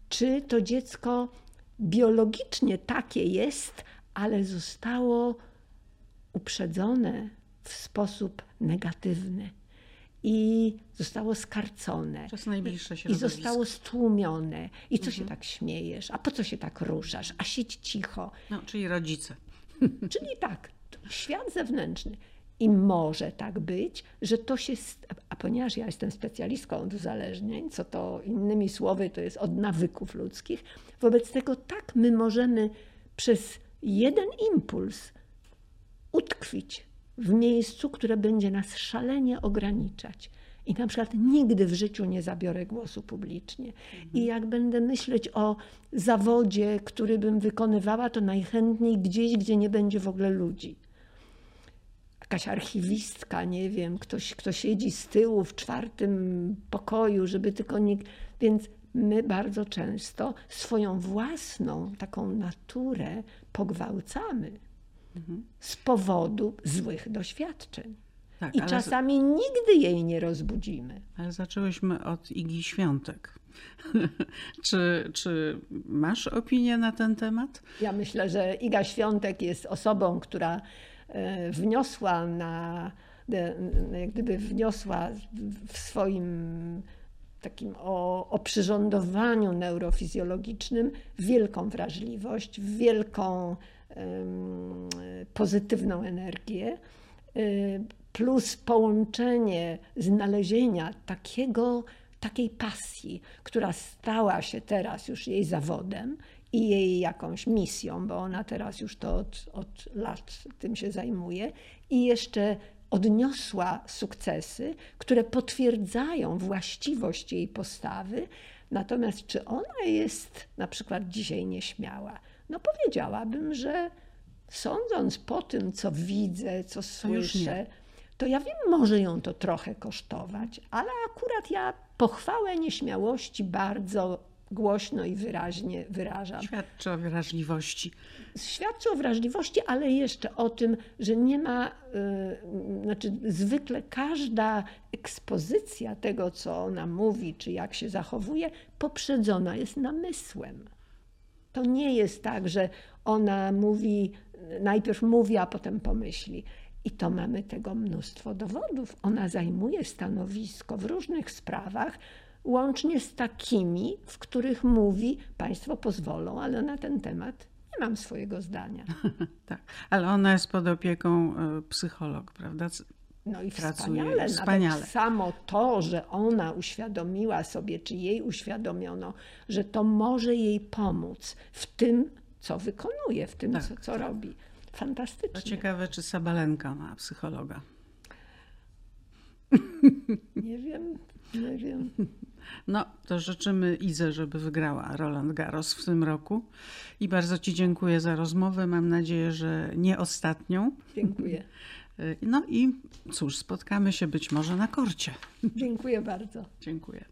Czy 0.08 0.42
to 0.42 0.60
dziecko 0.60 1.28
biologicznie 1.80 2.78
takie 2.78 3.24
jest, 3.24 3.84
ale 4.14 4.44
zostało 4.44 5.36
uprzedzone 6.32 7.28
w 7.64 7.72
sposób 7.72 8.42
negatywny 8.60 9.50
i 10.28 10.76
zostało 10.94 11.34
skarcone. 11.34 12.28
Czas 12.30 12.46
najbliższe 12.46 12.96
się 12.96 13.08
I 13.08 13.14
zostało 13.14 13.64
stłumione. 13.64 14.70
I 14.90 14.98
co 14.98 15.06
mhm. 15.06 15.16
się 15.16 15.24
tak 15.24 15.44
śmiejesz? 15.44 16.10
A 16.10 16.18
po 16.18 16.30
co 16.30 16.44
się 16.44 16.58
tak 16.58 16.80
ruszasz? 16.80 17.32
A 17.38 17.44
siedź 17.44 17.76
cicho. 17.76 18.30
No, 18.50 18.62
czyli 18.66 18.88
rodzice. 18.88 19.36
Czyli 20.12 20.36
tak, 20.40 20.70
świat 21.10 21.52
zewnętrzny. 21.52 22.16
I 22.60 22.68
może 22.68 23.32
tak 23.32 23.58
być, 23.58 24.04
że 24.22 24.38
to 24.38 24.56
się, 24.56 24.72
a 25.28 25.36
ponieważ 25.36 25.76
ja 25.76 25.86
jestem 25.86 26.10
specjalistką 26.10 26.78
od 26.78 26.94
uzależnień, 26.94 27.70
co 27.70 27.84
to 27.84 28.20
innymi 28.24 28.68
słowy 28.68 29.10
to 29.10 29.20
jest 29.20 29.36
od 29.36 29.56
nawyków 29.56 30.14
ludzkich, 30.14 30.64
wobec 31.00 31.30
tego 31.30 31.56
tak 31.56 31.94
my 31.94 32.12
możemy 32.12 32.70
przez 33.16 33.58
jeden 33.82 34.26
impuls 34.52 35.12
utkwić 36.12 36.85
w 37.18 37.32
miejscu, 37.32 37.90
które 37.90 38.16
będzie 38.16 38.50
nas 38.50 38.76
szalenie 38.76 39.42
ograniczać. 39.42 40.30
I 40.66 40.74
na 40.74 40.86
przykład 40.86 41.14
nigdy 41.14 41.66
w 41.66 41.74
życiu 41.74 42.04
nie 42.04 42.22
zabiorę 42.22 42.66
głosu 42.66 43.02
publicznie. 43.02 43.72
I 44.14 44.24
jak 44.24 44.46
będę 44.46 44.80
myśleć 44.80 45.28
o 45.34 45.56
zawodzie, 45.92 46.80
który 46.84 47.18
bym 47.18 47.40
wykonywała, 47.40 48.10
to 48.10 48.20
najchętniej 48.20 48.98
gdzieś, 48.98 49.36
gdzie 49.36 49.56
nie 49.56 49.70
będzie 49.70 50.00
w 50.00 50.08
ogóle 50.08 50.30
ludzi. 50.30 50.76
Jakaś 52.20 52.48
archiwistka, 52.48 53.44
nie 53.44 53.70
wiem, 53.70 53.98
ktoś, 53.98 54.34
kto 54.34 54.52
siedzi 54.52 54.90
z 54.90 55.08
tyłu 55.08 55.44
w 55.44 55.54
czwartym 55.54 56.56
pokoju, 56.70 57.26
żeby 57.26 57.52
tylko 57.52 57.78
nikt. 57.78 58.06
Więc 58.40 58.68
my 58.94 59.22
bardzo 59.22 59.64
często 59.64 60.34
swoją 60.48 61.00
własną 61.00 61.92
taką 61.98 62.30
naturę 62.30 63.22
pogwałcamy 63.52 64.52
z 65.60 65.76
powodu 65.76 66.54
złych 66.64 67.12
doświadczeń. 67.12 67.94
Tak, 68.40 68.56
I 68.56 68.60
czasami 68.62 69.22
nigdy 69.22 69.74
jej 69.78 70.04
nie 70.04 70.20
rozbudzimy. 70.20 71.00
ale 71.16 71.32
zaczęłyśmy 71.32 72.04
od 72.04 72.30
Igi 72.30 72.62
Świątek. 72.62 73.38
czy, 74.66 75.10
czy 75.14 75.60
masz 75.84 76.26
opinię 76.26 76.78
na 76.78 76.92
ten 76.92 77.16
temat? 77.16 77.62
Ja 77.80 77.92
myślę, 77.92 78.28
że 78.28 78.54
Iga 78.54 78.84
Świątek 78.84 79.42
jest 79.42 79.66
osobą, 79.66 80.20
która 80.20 80.60
e, 81.08 81.50
wniosła 81.50 82.26
na, 82.26 82.92
de- 83.28 83.54
jak 84.00 84.10
gdyby 84.10 84.38
wniosła 84.38 85.08
w- 85.32 85.78
swoim 85.78 86.82
takim 87.40 87.74
o, 87.78 88.28
oprzyrządowaniu 88.30 89.52
neurofizjologicznym 89.52 90.90
wielką 91.18 91.68
wrażliwość, 91.68 92.60
wielką 92.60 93.56
pozytywną 95.34 96.02
energię, 96.02 96.78
plus 98.12 98.56
połączenie 98.56 99.78
znalezienia 99.96 100.94
takiego, 101.06 101.84
takiej 102.20 102.50
pasji, 102.50 103.22
która 103.42 103.72
stała 103.72 104.42
się 104.42 104.60
teraz 104.60 105.08
już 105.08 105.26
jej 105.26 105.44
zawodem 105.44 106.16
i 106.52 106.68
jej 106.68 106.98
jakąś 106.98 107.46
misją, 107.46 108.06
bo 108.06 108.16
ona 108.16 108.44
teraz 108.44 108.80
już 108.80 108.96
to 108.96 109.16
od, 109.16 109.46
od 109.52 109.94
lat 109.94 110.44
tym 110.58 110.76
się 110.76 110.92
zajmuje, 110.92 111.52
i 111.90 112.04
jeszcze 112.04 112.56
odniosła 112.90 113.80
sukcesy, 113.86 114.74
które 114.98 115.24
potwierdzają 115.24 116.38
właściwość 116.38 117.32
jej 117.32 117.48
postawy. 117.48 118.28
Natomiast 118.70 119.26
czy 119.26 119.44
ona 119.44 119.84
jest 119.86 120.48
na 120.56 120.66
przykład 120.66 121.08
dzisiaj 121.08 121.46
nieśmiała? 121.46 122.18
No 122.48 122.60
powiedziałabym, 122.60 123.54
że 123.54 123.90
sądząc 124.48 125.18
po 125.18 125.42
tym, 125.42 125.72
co 125.72 125.92
widzę, 125.92 126.64
co 126.64 126.82
słyszę, 126.82 127.66
to 128.18 128.26
ja 128.26 128.40
wiem, 128.40 128.56
może 128.68 129.00
ją 129.00 129.20
to 129.20 129.34
trochę 129.34 129.74
kosztować, 129.74 130.60
ale 130.70 130.90
akurat 131.10 131.50
ja 131.50 131.72
pochwałę 131.96 132.56
nieśmiałości 132.56 133.44
bardzo 133.44 134.18
głośno 134.50 135.04
i 135.04 135.14
wyraźnie 135.14 135.84
wyrażam. 135.90 136.42
Świadczy 136.42 136.90
o 136.90 136.98
wrażliwości. 136.98 137.90
Świadczy 138.36 138.90
o 138.90 138.96
wrażliwości, 138.96 139.60
ale 139.66 139.90
jeszcze 139.90 140.36
o 140.36 140.50
tym, 140.50 140.76
że 141.00 141.16
nie 141.16 141.38
ma, 141.38 141.68
y, 141.68 142.82
znaczy 142.82 143.12
zwykle 143.24 143.82
każda 143.82 144.64
ekspozycja 144.92 145.96
tego, 145.96 146.30
co 146.30 146.64
ona 146.64 146.86
mówi, 146.86 147.34
czy 147.34 147.52
jak 147.52 147.74
się 147.74 147.88
zachowuje, 147.88 148.50
poprzedzona 148.78 149.56
jest 149.56 149.76
namysłem. 149.76 150.64
To 151.56 151.62
nie 151.62 151.94
jest 151.94 152.22
tak, 152.22 152.48
że 152.48 152.68
ona 153.04 153.52
mówi, 153.52 154.12
najpierw 154.60 155.02
mówi, 155.02 155.36
a 155.36 155.46
potem 155.46 155.80
pomyśli. 155.80 156.44
I 156.84 156.90
to 156.90 157.10
mamy 157.10 157.42
tego 157.42 157.74
mnóstwo 157.74 158.34
dowodów. 158.34 158.96
Ona 159.02 159.28
zajmuje 159.28 159.84
stanowisko 159.84 160.76
w 160.76 160.84
różnych 160.84 161.30
sprawach, 161.30 161.98
łącznie 162.44 163.00
z 163.00 163.14
takimi, 163.14 163.96
w 164.06 164.18
których 164.18 164.64
mówi, 164.64 165.18
Państwo 165.36 165.76
pozwolą, 165.76 166.40
ale 166.40 166.62
na 166.62 166.78
ten 166.78 167.00
temat 167.00 167.46
nie 167.72 167.86
mam 167.86 167.96
swojego 167.96 168.42
zdania. 168.42 168.84
Tak, 169.46 169.60
ale 169.90 170.08
ona 170.08 170.32
jest 170.32 170.50
pod 170.50 170.66
opieką 170.66 171.36
e, 171.36 171.62
psycholog, 171.62 172.32
prawda? 172.32 172.68
No 173.26 173.42
i 173.42 173.50
Pracuje 173.50 173.72
wspaniale, 173.72 174.28
wspaniale. 174.28 174.86
Samo 174.86 175.32
to, 175.46 175.82
że 175.82 176.08
ona 176.08 176.52
uświadomiła 176.52 177.44
sobie, 177.44 177.78
czy 177.78 177.94
jej 177.94 178.22
uświadomiono, 178.22 179.14
że 179.48 179.64
to 179.64 179.84
może 179.84 180.34
jej 180.34 180.60
pomóc 180.60 181.36
w 181.52 181.66
tym, 181.66 182.10
co 182.40 182.58
wykonuje, 182.58 183.26
w 183.26 183.36
tym, 183.36 183.52
Tak, 183.52 183.62
co, 183.62 183.74
co 183.80 183.92
tak. 183.92 184.00
robi. 184.00 184.34
To 184.72 184.76
Fantastycznie. 184.78 185.42
ciekawe, 185.42 185.88
czy 185.88 186.02
Sabalenka 186.02 186.74
ma 186.74 186.96
psychologa. 186.96 187.60
Nie 190.36 190.58
wiem, 190.58 190.98
nie 191.34 191.56
wiem. 191.58 191.90
No, 192.66 192.84
to 193.06 193.18
życzymy 193.20 193.74
Ize, 193.76 194.12
żeby 194.12 194.38
wygrała 194.38 194.96
Roland 194.96 195.32
Garros 195.32 195.74
w 195.74 195.84
tym 195.84 196.04
roku. 196.04 196.44
I 197.00 197.08
bardzo 197.08 197.38
Ci 197.38 197.54
dziękuję 197.54 198.00
za 198.00 198.16
rozmowę. 198.16 198.66
Mam 198.66 198.88
nadzieję, 198.88 199.32
że 199.32 199.72
nie 199.76 199.98
ostatnią. 199.98 200.70
Dziękuję. 200.96 201.44
Y, 202.00 202.16
No 202.22 202.42
i 202.48 202.72
cóż, 203.12 203.36
spotkamy 203.36 203.92
się 203.92 204.06
być 204.06 204.32
może 204.32 204.56
na 204.56 204.68
korcie. 204.68 205.14
Dziękuję 205.56 206.00
bardzo. 206.02 206.44
Dziękuję. 206.60 207.04